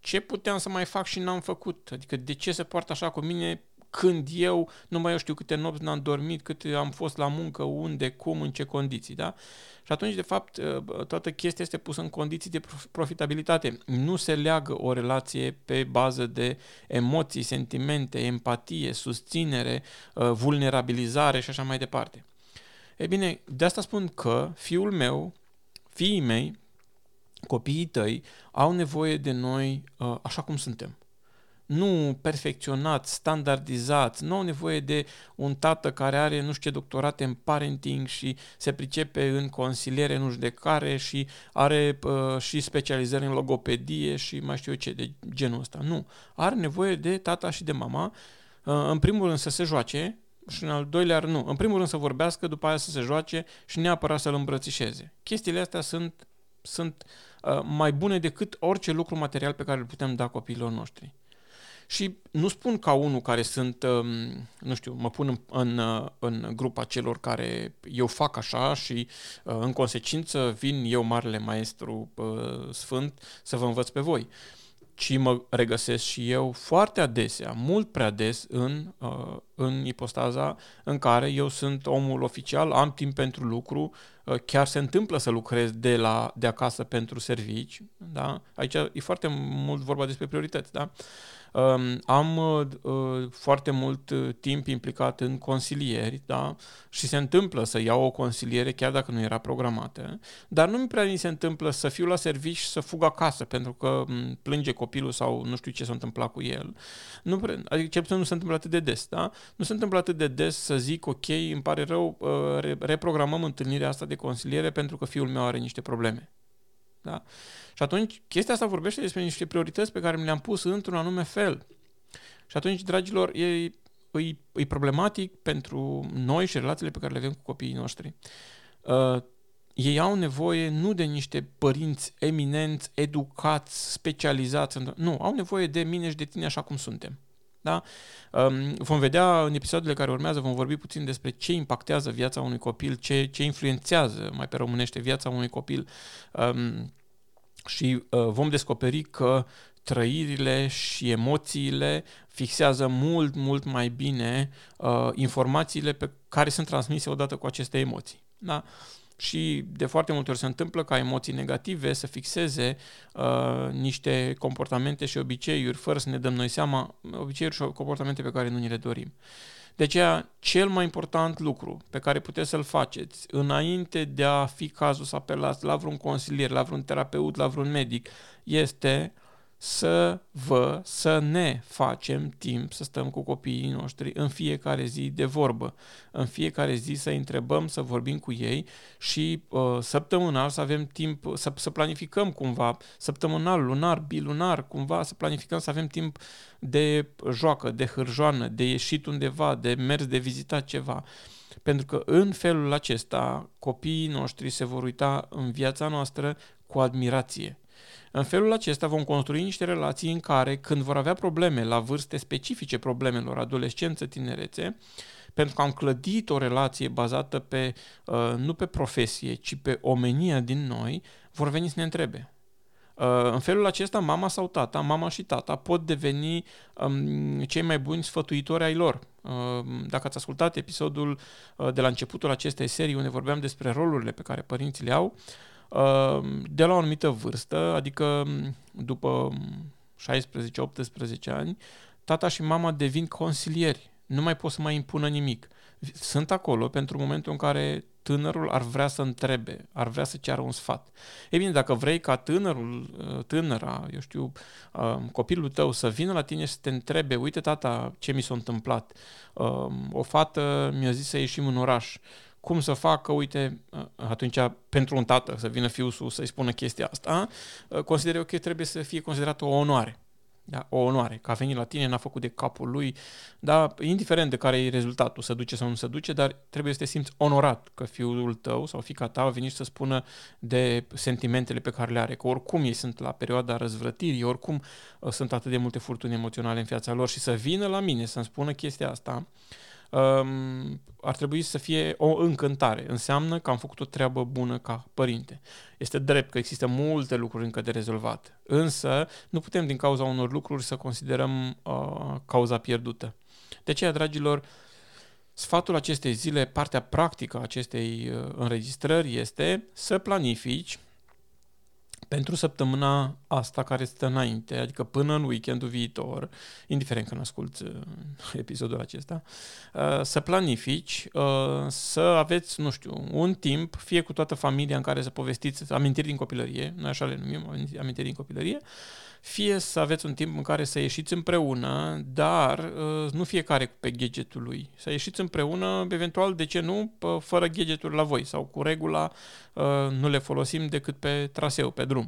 ce 0.00 0.20
puteam 0.20 0.58
să 0.58 0.68
mai 0.68 0.84
fac 0.84 1.06
și 1.06 1.18
n-am 1.18 1.40
făcut, 1.40 1.88
adică 1.92 2.16
de 2.16 2.32
ce 2.32 2.52
se 2.52 2.64
poartă 2.64 2.92
așa 2.92 3.10
cu 3.10 3.20
mine 3.20 3.62
când 3.96 4.28
eu 4.32 4.70
nu 4.88 4.98
mai 4.98 5.12
eu 5.12 5.18
știu 5.18 5.34
câte 5.34 5.54
nopți 5.54 5.82
n-am 5.82 6.02
dormit, 6.02 6.42
cât 6.42 6.62
am 6.76 6.90
fost 6.90 7.16
la 7.16 7.28
muncă, 7.28 7.62
unde, 7.62 8.10
cum, 8.10 8.40
în 8.40 8.50
ce 8.52 8.64
condiții, 8.64 9.14
da? 9.14 9.34
Și 9.82 9.92
atunci, 9.92 10.14
de 10.14 10.22
fapt, 10.22 10.56
ă, 10.56 11.04
toată 11.08 11.32
chestia 11.32 11.64
este 11.64 11.78
pusă 11.78 12.00
în 12.00 12.08
condiții 12.08 12.50
de 12.50 12.60
profitabilitate. 12.90 13.78
Nu 13.86 14.16
se 14.16 14.34
leagă 14.34 14.82
o 14.82 14.92
relație 14.92 15.56
pe 15.64 15.84
bază 15.84 16.26
de 16.26 16.58
emoții, 16.86 17.42
sentimente, 17.42 18.18
empatie, 18.18 18.92
susținere, 18.92 19.82
ă, 20.16 20.32
vulnerabilizare 20.32 21.40
și 21.40 21.50
așa 21.50 21.62
mai 21.62 21.78
departe. 21.78 22.24
E 22.96 23.06
bine, 23.06 23.40
de 23.44 23.64
asta 23.64 23.80
spun 23.80 24.08
că 24.08 24.52
fiul 24.54 24.92
meu, 24.92 25.32
fiii 25.90 26.20
mei, 26.20 26.58
copiii 27.46 27.86
tăi 27.86 28.22
au 28.50 28.72
nevoie 28.72 29.16
de 29.16 29.32
noi 29.32 29.84
ă, 30.00 30.20
așa 30.22 30.42
cum 30.42 30.56
suntem 30.56 30.96
nu 31.66 32.18
perfecționat, 32.20 33.06
standardizat, 33.06 34.20
nu 34.20 34.34
au 34.34 34.42
nevoie 34.42 34.80
de 34.80 35.06
un 35.34 35.54
tată 35.54 35.92
care 35.92 36.16
are 36.16 36.42
nu 36.42 36.52
știu 36.52 36.70
ce 36.70 36.78
doctorate 36.78 37.24
în 37.24 37.34
parenting 37.34 38.06
și 38.06 38.36
se 38.56 38.72
pricepe 38.72 39.28
în 39.28 39.48
consiliere 39.48 40.16
nu 40.16 40.28
știu 40.28 40.40
de 40.40 40.50
care 40.50 40.96
și 40.96 41.26
are 41.52 41.98
uh, 42.02 42.38
și 42.38 42.60
specializări 42.60 43.24
în 43.24 43.32
logopedie 43.32 44.16
și 44.16 44.40
mai 44.40 44.56
știu 44.56 44.72
eu 44.72 44.78
ce, 44.78 44.92
de 44.92 45.10
genul 45.34 45.60
ăsta. 45.60 45.78
Nu. 45.82 46.06
Are 46.34 46.54
nevoie 46.54 46.94
de 46.94 47.18
tata 47.18 47.50
și 47.50 47.64
de 47.64 47.72
mama, 47.72 48.12
uh, 48.64 48.74
în 48.88 48.98
primul 48.98 49.26
rând 49.26 49.38
să 49.38 49.50
se 49.50 49.64
joace 49.64 50.18
și 50.48 50.64
în 50.64 50.70
al 50.70 50.86
doilea 50.90 51.18
rând 51.18 51.32
nu. 51.32 51.44
În 51.46 51.56
primul 51.56 51.76
rând 51.76 51.88
să 51.88 51.96
vorbească, 51.96 52.46
după 52.46 52.66
aia 52.66 52.76
să 52.76 52.90
se 52.90 53.00
joace 53.00 53.44
și 53.66 53.78
neapărat 53.78 54.20
să-l 54.20 54.34
îmbrățișeze. 54.34 55.12
Chestiile 55.22 55.60
astea 55.60 55.80
sunt, 55.80 56.26
sunt 56.62 57.04
uh, 57.42 57.60
mai 57.62 57.92
bune 57.92 58.18
decât 58.18 58.56
orice 58.60 58.92
lucru 58.92 59.16
material 59.16 59.52
pe 59.52 59.64
care 59.64 59.78
îl 59.78 59.86
putem 59.86 60.14
da 60.14 60.26
copiilor 60.26 60.70
noștri. 60.70 61.14
Și 61.86 62.16
nu 62.30 62.48
spun 62.48 62.78
ca 62.78 62.92
unul 62.92 63.20
care 63.20 63.42
sunt, 63.42 63.82
um, 63.82 64.48
nu 64.60 64.74
știu, 64.74 64.96
mă 64.98 65.10
pun 65.10 65.28
în, 65.28 65.38
în, 65.60 65.78
uh, 65.78 66.06
în 66.18 66.52
grupa 66.56 66.84
celor 66.84 67.18
care 67.20 67.74
eu 67.90 68.06
fac 68.06 68.36
așa 68.36 68.74
și 68.74 69.08
uh, 69.42 69.56
în 69.60 69.72
consecință 69.72 70.56
vin 70.58 70.84
eu, 70.86 71.02
marele 71.02 71.38
maestru 71.38 72.10
uh, 72.14 72.72
sfânt, 72.72 73.40
să 73.42 73.56
vă 73.56 73.64
învăț 73.64 73.88
pe 73.88 74.00
voi 74.00 74.28
ci 74.94 75.16
mă 75.16 75.42
regăsesc 75.48 76.04
și 76.04 76.30
eu 76.30 76.52
foarte 76.52 77.00
adesea, 77.00 77.52
mult 77.52 77.92
prea 77.92 78.10
des 78.10 78.46
în, 78.48 78.94
în 79.54 79.84
ipostaza 79.84 80.56
în 80.84 80.98
care 80.98 81.30
eu 81.30 81.48
sunt 81.48 81.86
omul 81.86 82.22
oficial, 82.22 82.72
am 82.72 82.92
timp 82.92 83.14
pentru 83.14 83.44
lucru, 83.44 83.92
chiar 84.44 84.66
se 84.66 84.78
întâmplă 84.78 85.18
să 85.18 85.30
lucrez 85.30 85.70
de, 85.70 85.96
la, 85.96 86.32
de 86.36 86.46
acasă 86.46 86.84
pentru 86.84 87.18
servici, 87.18 87.82
da? 87.96 88.40
aici 88.54 88.74
e 88.74 89.00
foarte 89.00 89.26
mult 89.40 89.82
vorba 89.82 90.06
despre 90.06 90.26
priorități, 90.26 90.72
da? 90.72 90.80
Am 90.80 90.90
uh, 90.98 91.04
uh, 91.60 93.28
foarte 93.30 93.70
mult 93.70 94.10
uh, 94.10 94.34
timp 94.40 94.66
implicat 94.66 95.20
în 95.20 95.38
consilieri, 95.38 96.22
da? 96.26 96.56
Și 96.88 97.06
se 97.06 97.16
întâmplă 97.16 97.64
să 97.64 97.80
iau 97.80 98.02
o 98.02 98.10
consiliere 98.10 98.72
chiar 98.72 98.92
dacă 98.92 99.10
nu 99.10 99.20
era 99.20 99.38
programată, 99.38 100.20
dar 100.48 100.68
nu 100.68 100.78
mi 100.78 100.88
prea 100.88 101.04
mi 101.04 101.16
se 101.16 101.28
întâmplă 101.28 101.70
să 101.70 101.88
fiu 101.88 102.06
la 102.06 102.16
servici 102.16 102.56
și 102.56 102.68
să 102.68 102.80
fug 102.80 103.04
acasă 103.04 103.44
pentru 103.44 103.72
că 103.72 104.04
plânge 104.42 104.72
copilul 104.72 105.12
sau 105.12 105.44
nu 105.44 105.56
știu 105.56 105.70
ce 105.70 105.84
s-a 105.84 105.92
întâmplat 105.92 106.32
cu 106.32 106.42
el. 106.42 106.76
Nu 107.22 107.36
pre... 107.38 107.62
adică 107.68 107.88
cel 107.88 108.02
puțin 108.02 108.16
nu 108.16 108.24
se 108.24 108.32
întâmplă 108.32 108.56
atât 108.56 108.70
de 108.70 108.80
des, 108.80 109.06
da? 109.08 109.30
Nu 109.56 109.64
se 109.64 109.72
întâmplă 109.72 109.98
atât 109.98 110.16
de 110.16 110.28
des 110.28 110.56
să 110.56 110.76
zic, 110.76 111.06
ok, 111.06 111.28
îmi 111.28 111.62
pare 111.62 111.82
rău, 111.82 112.18
reprogramăm 112.78 113.44
întâlnirea 113.44 113.88
asta 113.88 114.04
de 114.04 114.14
consiliere 114.14 114.70
pentru 114.70 114.96
că 114.96 115.04
fiul 115.04 115.28
meu 115.28 115.44
are 115.44 115.58
niște 115.58 115.80
probleme. 115.80 116.30
Da? 117.00 117.22
Și 117.76 117.82
atunci, 117.82 118.22
chestia 118.28 118.54
asta 118.54 118.66
vorbește 118.66 119.00
despre 119.00 119.22
niște 119.22 119.46
priorități 119.46 119.92
pe 119.92 120.00
care 120.00 120.16
mi 120.16 120.24
le-am 120.24 120.38
pus 120.38 120.62
într-un 120.62 120.96
anume 120.96 121.22
fel. 121.22 121.66
Și 122.46 122.56
atunci, 122.56 122.82
dragilor, 122.82 123.30
e, 123.34 123.44
e, 123.64 123.72
e 124.52 124.64
problematic 124.68 125.34
pentru 125.34 126.10
noi 126.12 126.46
și 126.46 126.58
relațiile 126.58 126.90
pe 126.90 126.98
care 126.98 127.12
le 127.12 127.18
avem 127.18 127.32
cu 127.32 127.42
copiii 127.42 127.72
noștri. 127.72 128.14
Uh, 128.80 129.22
ei 129.74 129.98
au 129.98 130.14
nevoie 130.14 130.68
nu 130.68 130.92
de 130.92 131.04
niște 131.04 131.48
părinți 131.58 132.14
eminenți, 132.18 132.90
educați, 132.94 133.92
specializați. 133.92 134.78
Nu, 134.94 135.18
au 135.20 135.34
nevoie 135.34 135.66
de 135.66 135.82
mine 135.82 136.08
și 136.08 136.16
de 136.16 136.24
tine 136.24 136.44
așa 136.44 136.62
cum 136.62 136.76
suntem. 136.76 137.18
Da? 137.60 137.82
Um, 138.32 138.74
vom 138.74 138.98
vedea 138.98 139.42
în 139.42 139.54
episoadele 139.54 139.94
care 139.94 140.10
urmează, 140.10 140.40
vom 140.40 140.54
vorbi 140.54 140.76
puțin 140.76 141.04
despre 141.04 141.30
ce 141.30 141.52
impactează 141.52 142.10
viața 142.10 142.40
unui 142.40 142.58
copil, 142.58 142.94
ce, 142.94 143.24
ce 143.24 143.42
influențează, 143.42 144.30
mai 144.36 144.48
pe 144.48 144.56
românește, 144.56 145.00
viața 145.00 145.28
unui 145.28 145.48
copil. 145.48 145.88
Um, 146.32 146.92
și 147.66 148.02
uh, 148.10 148.26
vom 148.28 148.48
descoperi 148.48 149.02
că 149.02 149.46
trăirile 149.82 150.66
și 150.66 151.10
emoțiile 151.10 152.04
fixează 152.28 152.86
mult, 152.86 153.34
mult 153.34 153.64
mai 153.64 153.88
bine 153.88 154.50
uh, 154.76 155.08
informațiile 155.14 155.92
pe 155.92 156.10
care 156.28 156.50
sunt 156.50 156.66
transmise 156.66 157.10
odată 157.10 157.36
cu 157.36 157.46
aceste 157.46 157.78
emoții. 157.78 158.22
Da? 158.38 158.64
și 159.16 159.64
de 159.66 159.86
foarte 159.86 160.12
multe 160.12 160.30
ori 160.30 160.38
se 160.38 160.46
întâmplă 160.46 160.84
ca 160.84 160.98
emoții 160.98 161.32
negative 161.32 161.92
să 161.92 162.06
fixeze 162.06 162.76
uh, 163.12 163.72
niște 163.72 164.34
comportamente 164.38 165.06
și 165.06 165.18
obiceiuri 165.18 165.76
fără 165.76 165.98
să 165.98 166.08
ne 166.08 166.18
dăm 166.18 166.34
noi 166.34 166.48
seama, 166.48 166.94
obiceiuri 167.12 167.56
și 167.56 167.62
comportamente 167.62 168.22
pe 168.22 168.30
care 168.30 168.48
nu 168.48 168.58
ni 168.58 168.68
le 168.68 168.76
dorim. 168.76 169.12
De 169.76 169.84
aceea, 169.84 170.28
cel 170.38 170.68
mai 170.68 170.84
important 170.84 171.38
lucru 171.38 171.76
pe 171.90 171.98
care 171.98 172.20
puteți 172.20 172.50
să-l 172.50 172.62
faceți 172.62 173.26
înainte 173.30 174.04
de 174.04 174.24
a 174.24 174.46
fi 174.46 174.68
cazul 174.68 175.04
să 175.04 175.16
apelați 175.16 175.64
la 175.64 175.76
vreun 175.76 175.96
consilier, 175.96 176.50
la 176.50 176.62
vreun 176.62 176.82
terapeut, 176.82 177.36
la 177.36 177.46
vreun 177.46 177.70
medic, 177.70 178.08
este 178.44 179.12
să 179.58 180.20
vă, 180.30 180.80
să 180.84 181.18
ne 181.18 181.60
facem 181.64 182.28
timp 182.38 182.72
să 182.72 182.84
stăm 182.84 183.10
cu 183.10 183.22
copiii 183.22 183.68
noștri 183.68 184.10
în 184.14 184.28
fiecare 184.28 184.84
zi 184.84 185.10
de 185.10 185.24
vorbă. 185.24 185.74
În 186.10 186.26
fiecare 186.26 186.74
zi 186.74 186.94
să 186.94 187.10
întrebăm, 187.10 187.68
să 187.68 187.82
vorbim 187.82 188.18
cu 188.18 188.32
ei 188.32 188.66
și 188.98 189.42
uh, 189.48 189.78
săptămânal 189.80 190.50
să 190.50 190.60
avem 190.60 190.86
timp 190.86 191.24
să, 191.34 191.52
să 191.54 191.70
planificăm 191.70 192.32
cumva, 192.32 192.76
săptămânal, 192.98 193.64
lunar, 193.64 193.98
bilunar, 193.98 194.68
cumva 194.68 195.02
să 195.02 195.14
planificăm 195.14 195.58
să 195.58 195.70
avem 195.70 195.86
timp 195.86 196.18
de 196.58 197.06
joacă, 197.32 197.70
de 197.70 197.86
hârjoană, 197.86 198.48
de 198.48 198.64
ieșit 198.64 199.06
undeva, 199.06 199.54
de 199.54 199.74
mers, 199.74 200.06
de 200.06 200.18
vizitat 200.18 200.64
ceva. 200.64 201.04
Pentru 201.62 201.86
că 201.86 202.02
în 202.04 202.32
felul 202.32 202.72
acesta 202.72 203.50
copiii 203.58 204.06
noștri 204.06 204.50
se 204.50 204.64
vor 204.64 204.82
uita 204.82 205.26
în 205.30 205.50
viața 205.50 205.88
noastră 205.88 206.36
cu 206.66 206.80
admirație 206.80 207.58
în 208.16 208.24
felul 208.24 208.52
acesta 208.52 208.86
vom 208.86 209.04
construi 209.04 209.42
niște 209.42 209.64
relații 209.64 210.12
în 210.12 210.20
care, 210.20 210.56
când 210.56 210.82
vor 210.82 210.96
avea 210.96 211.14
probleme 211.14 211.64
la 211.64 211.78
vârste 211.78 212.16
specifice 212.16 212.78
problemelor, 212.78 213.38
adolescență, 213.38 214.06
tinerețe, 214.06 214.76
pentru 215.34 215.54
că 215.54 215.62
am 215.62 215.70
clădit 215.70 216.30
o 216.30 216.38
relație 216.38 216.88
bazată 216.88 217.38
pe, 217.38 217.74
uh, 218.04 218.34
nu 218.36 218.54
pe 218.54 218.66
profesie, 218.66 219.34
ci 219.34 219.54
pe 219.62 219.78
omenia 219.80 220.40
din 220.40 220.66
noi, 220.66 221.02
vor 221.32 221.48
veni 221.48 221.68
să 221.68 221.74
ne 221.76 221.82
întrebe. 221.82 222.32
Uh, 222.94 223.32
în 223.32 223.40
felul 223.40 223.66
acesta, 223.66 223.98
mama 223.98 224.28
sau 224.28 224.48
tata, 224.48 224.80
mama 224.80 225.08
și 225.08 225.22
tata 225.22 225.56
pot 225.56 225.86
deveni 225.86 226.44
um, 226.74 227.42
cei 227.42 227.62
mai 227.62 227.78
buni 227.78 228.04
sfătuitori 228.04 228.64
ai 228.64 228.74
lor. 228.74 228.98
Uh, 229.20 229.32
dacă 229.88 230.06
ați 230.06 230.16
ascultat 230.16 230.56
episodul 230.56 231.18
uh, 231.56 231.72
de 231.72 231.80
la 231.80 231.88
începutul 231.88 232.30
acestei 232.30 232.66
serii 232.66 232.94
unde 232.94 233.08
vorbeam 233.08 233.40
despre 233.40 233.70
rolurile 233.70 234.12
pe 234.12 234.22
care 234.22 234.42
părinții 234.42 234.84
le 234.84 234.92
au, 234.92 235.14
Ehm, 235.14 235.55
de 236.50 236.64
la 236.64 236.72
o 236.72 236.76
anumită 236.76 237.08
vârstă, 237.08 237.56
adică 237.56 238.26
după 238.70 239.32
16-18 240.00 240.12
ani, 241.26 241.56
tata 242.04 242.28
și 242.28 242.42
mama 242.42 242.72
devin 242.72 243.06
consilieri. 243.06 243.90
Nu 244.06 244.22
mai 244.22 244.36
pot 244.36 244.52
să 244.52 244.62
mai 244.62 244.74
impună 244.74 245.08
nimic. 245.08 245.48
Sunt 245.94 246.30
acolo 246.30 246.68
pentru 246.68 246.98
momentul 246.98 247.32
în 247.32 247.38
care 247.38 247.84
tânărul 248.06 248.48
ar 248.48 248.62
vrea 248.62 248.86
să 248.86 249.02
întrebe, 249.02 249.68
ar 249.72 249.88
vrea 249.88 250.04
să 250.04 250.16
ceară 250.16 250.40
un 250.40 250.52
sfat. 250.52 250.88
Ei 251.30 251.38
bine, 251.38 251.50
dacă 251.50 251.74
vrei 251.74 252.00
ca 252.00 252.16
tânărul, 252.16 252.90
tânăra, 253.26 253.86
eu 253.92 254.00
știu, 254.00 254.32
ehm, 254.72 255.08
copilul 255.08 255.48
tău 255.48 255.72
să 255.72 255.88
vină 255.88 256.12
la 256.12 256.22
tine 256.22 256.44
și 256.44 256.52
să 256.52 256.58
te 256.60 256.70
întrebe, 256.70 257.16
uite 257.16 257.40
tata, 257.40 257.92
ce 257.98 258.12
mi 258.12 258.20
s-a 258.20 258.34
întâmplat, 258.34 258.92
ehm, 259.34 259.90
o 259.92 260.02
fată 260.02 260.74
mi-a 260.78 260.90
zis 260.90 261.08
să 261.08 261.18
ieșim 261.18 261.46
în 261.46 261.56
oraș, 261.56 261.96
cum 262.46 262.60
să 262.60 262.72
facă, 262.72 263.12
uite, 263.12 263.60
atunci 263.96 264.38
pentru 264.68 264.96
un 264.96 265.04
tată 265.04 265.34
să 265.38 265.48
vină 265.48 265.66
fiul 265.66 265.90
sus 265.90 266.14
să-i 266.14 266.26
spună 266.26 266.50
chestia 266.50 266.88
asta, 266.90 267.28
consider 267.84 268.14
eu 268.14 268.24
că 268.24 268.38
trebuie 268.38 268.66
să 268.66 268.82
fie 268.82 269.00
considerată 269.00 269.44
o 269.44 269.48
onoare. 269.48 269.98
Da? 270.44 270.66
O 270.68 270.78
onoare, 270.78 271.18
că 271.22 271.30
a 271.30 271.34
venit 271.34 271.56
la 271.56 271.64
tine, 271.64 271.86
n-a 271.86 271.96
făcut 271.96 272.20
de 272.20 272.28
capul 272.28 272.70
lui, 272.70 272.96
da? 273.38 273.74
indiferent 273.80 274.30
de 274.30 274.36
care 274.36 274.60
e 274.60 274.68
rezultatul, 274.68 275.22
să 275.22 275.34
duce 275.34 275.56
sau 275.56 275.68
nu 275.68 275.74
se 275.74 275.86
duce, 275.86 276.12
dar 276.12 276.36
trebuie 276.50 276.72
să 276.72 276.78
te 276.78 276.84
simți 276.84 277.12
onorat 277.16 277.68
că 277.74 277.84
fiul 277.84 278.34
tău 278.34 278.66
sau 278.66 278.80
fica 278.80 279.08
ta 279.08 279.20
a 279.20 279.30
venit 279.30 279.52
să 279.52 279.64
spună 279.64 280.04
de 280.38 280.86
sentimentele 280.94 281.58
pe 281.58 281.70
care 281.70 281.92
le 281.92 281.98
are, 281.98 282.14
că 282.14 282.26
oricum 282.26 282.62
ei 282.62 282.72
sunt 282.72 282.98
la 282.98 283.12
perioada 283.12 283.56
răzvrătirii, 283.56 284.22
oricum 284.22 284.62
sunt 285.10 285.32
atât 285.32 285.50
de 285.50 285.56
multe 285.56 285.78
furtuni 285.78 286.14
emoționale 286.14 286.58
în 286.58 286.64
viața 286.64 286.92
lor 286.92 287.08
și 287.08 287.18
să 287.18 287.32
vină 287.32 287.66
la 287.66 287.80
mine 287.80 288.04
să-mi 288.04 288.24
spună 288.24 288.52
chestia 288.52 288.90
asta, 288.90 289.26
um, 289.90 290.80
ar 291.00 291.16
trebui 291.16 291.42
să 291.42 291.58
fie 291.58 291.94
o 291.98 292.16
încântare. 292.16 292.84
Înseamnă 292.88 293.38
că 293.38 293.50
am 293.50 293.58
făcut 293.58 293.80
o 293.80 293.84
treabă 293.84 294.24
bună 294.24 294.58
ca 294.58 294.84
părinte. 294.94 295.40
Este 295.78 295.98
drept 295.98 296.30
că 296.30 296.38
există 296.38 296.66
multe 296.66 297.16
lucruri 297.16 297.44
încă 297.44 297.60
de 297.60 297.70
rezolvat, 297.70 298.40
însă 298.46 299.08
nu 299.28 299.40
putem 299.40 299.66
din 299.66 299.76
cauza 299.76 300.04
unor 300.04 300.32
lucruri 300.32 300.62
să 300.62 300.76
considerăm 300.76 301.56
uh, 301.62 302.14
cauza 302.26 302.58
pierdută. 302.58 303.14
De 303.64 303.70
aceea, 303.70 303.92
dragilor, 303.92 304.42
sfatul 305.32 305.74
acestei 305.74 306.12
zile, 306.12 306.44
partea 306.44 306.80
practică 306.80 307.36
a 307.36 307.42
acestei 307.42 308.10
uh, 308.10 308.32
înregistrări 308.36 309.16
este 309.16 309.68
să 309.72 309.98
planifici 309.98 310.78
pentru 312.08 312.34
săptămâna 312.34 313.16
asta 313.26 313.62
care 313.62 313.84
stă 313.84 314.06
înainte, 314.06 314.56
adică 314.56 314.84
până 314.84 315.14
în 315.14 315.24
weekendul 315.24 315.68
viitor, 315.68 316.28
indiferent 316.66 317.08
când 317.08 317.20
asculți 317.20 317.62
uh, 317.62 317.70
episodul 318.42 318.80
acesta, 318.80 319.22
uh, 319.74 320.02
să 320.02 320.20
planifici, 320.20 321.06
uh, 321.12 321.22
să 321.68 322.00
aveți, 322.00 322.60
nu 322.60 322.70
știu, 322.70 323.08
un 323.12 323.34
timp, 323.34 323.74
fie 323.74 324.00
cu 324.00 324.12
toată 324.12 324.34
familia 324.34 324.76
în 324.76 324.82
care 324.82 325.02
să 325.02 325.10
povestiți 325.10 325.72
amintiri 325.72 326.06
din 326.06 326.16
copilărie, 326.16 326.74
noi 326.76 326.88
așa 326.88 327.04
le 327.04 327.16
numim, 327.16 327.68
amintiri 327.78 328.06
din 328.06 328.14
copilărie, 328.14 328.58
fie 329.26 329.58
să 329.58 329.80
aveți 329.80 330.06
un 330.06 330.14
timp 330.14 330.36
în 330.36 330.42
care 330.42 330.64
să 330.64 330.78
ieșiți 330.78 331.12
împreună, 331.12 332.02
dar 332.12 332.58
uh, 332.58 333.12
nu 333.12 333.24
fiecare 333.24 333.76
pe 333.80 333.90
gadgetul 333.90 334.42
lui. 334.42 334.70
Să 334.76 334.90
ieșiți 334.90 335.20
împreună, 335.20 335.86
eventual, 335.90 336.34
de 336.34 336.44
ce 336.44 336.60
nu, 336.60 336.92
fără 337.20 337.46
gadgetul 337.46 337.92
la 337.92 338.02
voi 338.02 338.24
sau 338.24 338.44
cu 338.44 338.62
regula 338.62 339.12
uh, 339.52 339.64
nu 340.00 340.08
le 340.08 340.18
folosim 340.18 340.66
decât 340.66 340.96
pe 340.96 341.30
traseu, 341.32 341.70
pe 341.70 341.84
drum. 341.84 342.05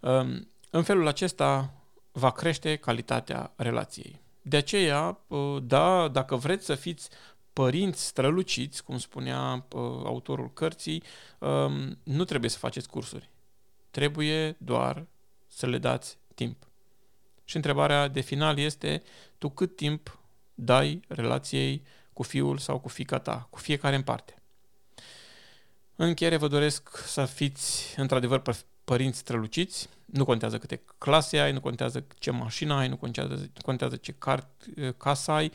Um, 0.00 0.48
în 0.70 0.82
felul 0.82 1.06
acesta 1.06 1.74
va 2.12 2.30
crește 2.30 2.76
calitatea 2.76 3.52
relației. 3.56 4.20
De 4.42 4.56
aceea, 4.56 5.18
uh, 5.26 5.62
da, 5.62 6.08
dacă 6.08 6.36
vreți 6.36 6.64
să 6.64 6.74
fiți 6.74 7.08
părinți 7.52 8.06
străluciți, 8.06 8.84
cum 8.84 8.98
spunea 8.98 9.66
autorul 10.04 10.52
cărții, 10.52 11.02
um, 11.38 11.98
nu 12.02 12.24
trebuie 12.24 12.50
să 12.50 12.58
faceți 12.58 12.88
cursuri. 12.88 13.30
Trebuie 13.90 14.56
doar 14.58 15.06
să 15.46 15.66
le 15.66 15.78
dați 15.78 16.18
timp. 16.34 16.66
Și 17.44 17.56
întrebarea 17.56 18.08
de 18.08 18.20
final 18.20 18.58
este, 18.58 19.02
tu 19.38 19.48
cât 19.48 19.76
timp 19.76 20.18
dai 20.54 21.00
relației 21.08 21.82
cu 22.12 22.22
fiul 22.22 22.58
sau 22.58 22.78
cu 22.78 22.88
fica 22.88 23.18
ta, 23.18 23.46
cu 23.50 23.58
fiecare 23.58 23.96
în 23.96 24.02
parte. 24.02 24.42
În 25.96 26.06
încheiere 26.06 26.36
vă 26.36 26.48
doresc 26.48 26.96
să 27.06 27.24
fiți 27.24 27.94
într-adevăr 27.96 28.38
părinți 28.90 29.18
străluciți, 29.18 29.88
nu 30.04 30.24
contează 30.24 30.58
câte 30.58 30.82
clase 30.98 31.38
ai, 31.38 31.52
nu 31.52 31.60
contează 31.60 32.04
ce 32.18 32.30
mașină 32.30 32.74
ai, 32.74 32.88
nu 32.88 32.96
contează, 32.96 33.34
nu 33.34 33.60
contează 33.62 33.96
ce 33.96 34.14
cart, 34.18 34.46
casă 34.96 35.30
ai, 35.30 35.52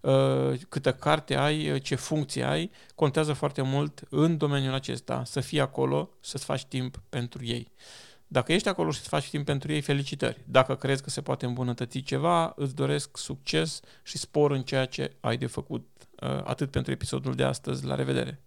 uh, 0.00 0.60
câtă 0.68 0.92
carte 0.92 1.36
ai, 1.36 1.80
ce 1.80 1.94
funcție 1.94 2.44
ai, 2.44 2.70
contează 2.94 3.32
foarte 3.32 3.62
mult 3.62 4.00
în 4.10 4.36
domeniul 4.36 4.74
acesta 4.74 5.22
să 5.24 5.40
fii 5.40 5.60
acolo, 5.60 6.10
să-ți 6.20 6.44
faci 6.44 6.64
timp 6.64 7.00
pentru 7.08 7.44
ei. 7.44 7.72
Dacă 8.26 8.52
ești 8.52 8.68
acolo 8.68 8.90
și 8.90 8.98
îți 8.98 9.08
faci 9.08 9.30
timp 9.30 9.44
pentru 9.44 9.72
ei, 9.72 9.80
felicitări. 9.80 10.44
Dacă 10.44 10.74
crezi 10.74 11.02
că 11.02 11.10
se 11.10 11.20
poate 11.20 11.46
îmbunătăți 11.46 11.98
ceva, 11.98 12.52
îți 12.56 12.74
doresc 12.74 13.16
succes 13.16 13.80
și 14.02 14.18
spor 14.18 14.50
în 14.50 14.62
ceea 14.62 14.84
ce 14.84 15.16
ai 15.20 15.36
de 15.36 15.46
făcut. 15.46 15.88
Uh, 16.22 16.28
atât 16.44 16.70
pentru 16.70 16.92
episodul 16.92 17.34
de 17.34 17.42
astăzi. 17.42 17.84
La 17.84 17.94
revedere! 17.94 18.40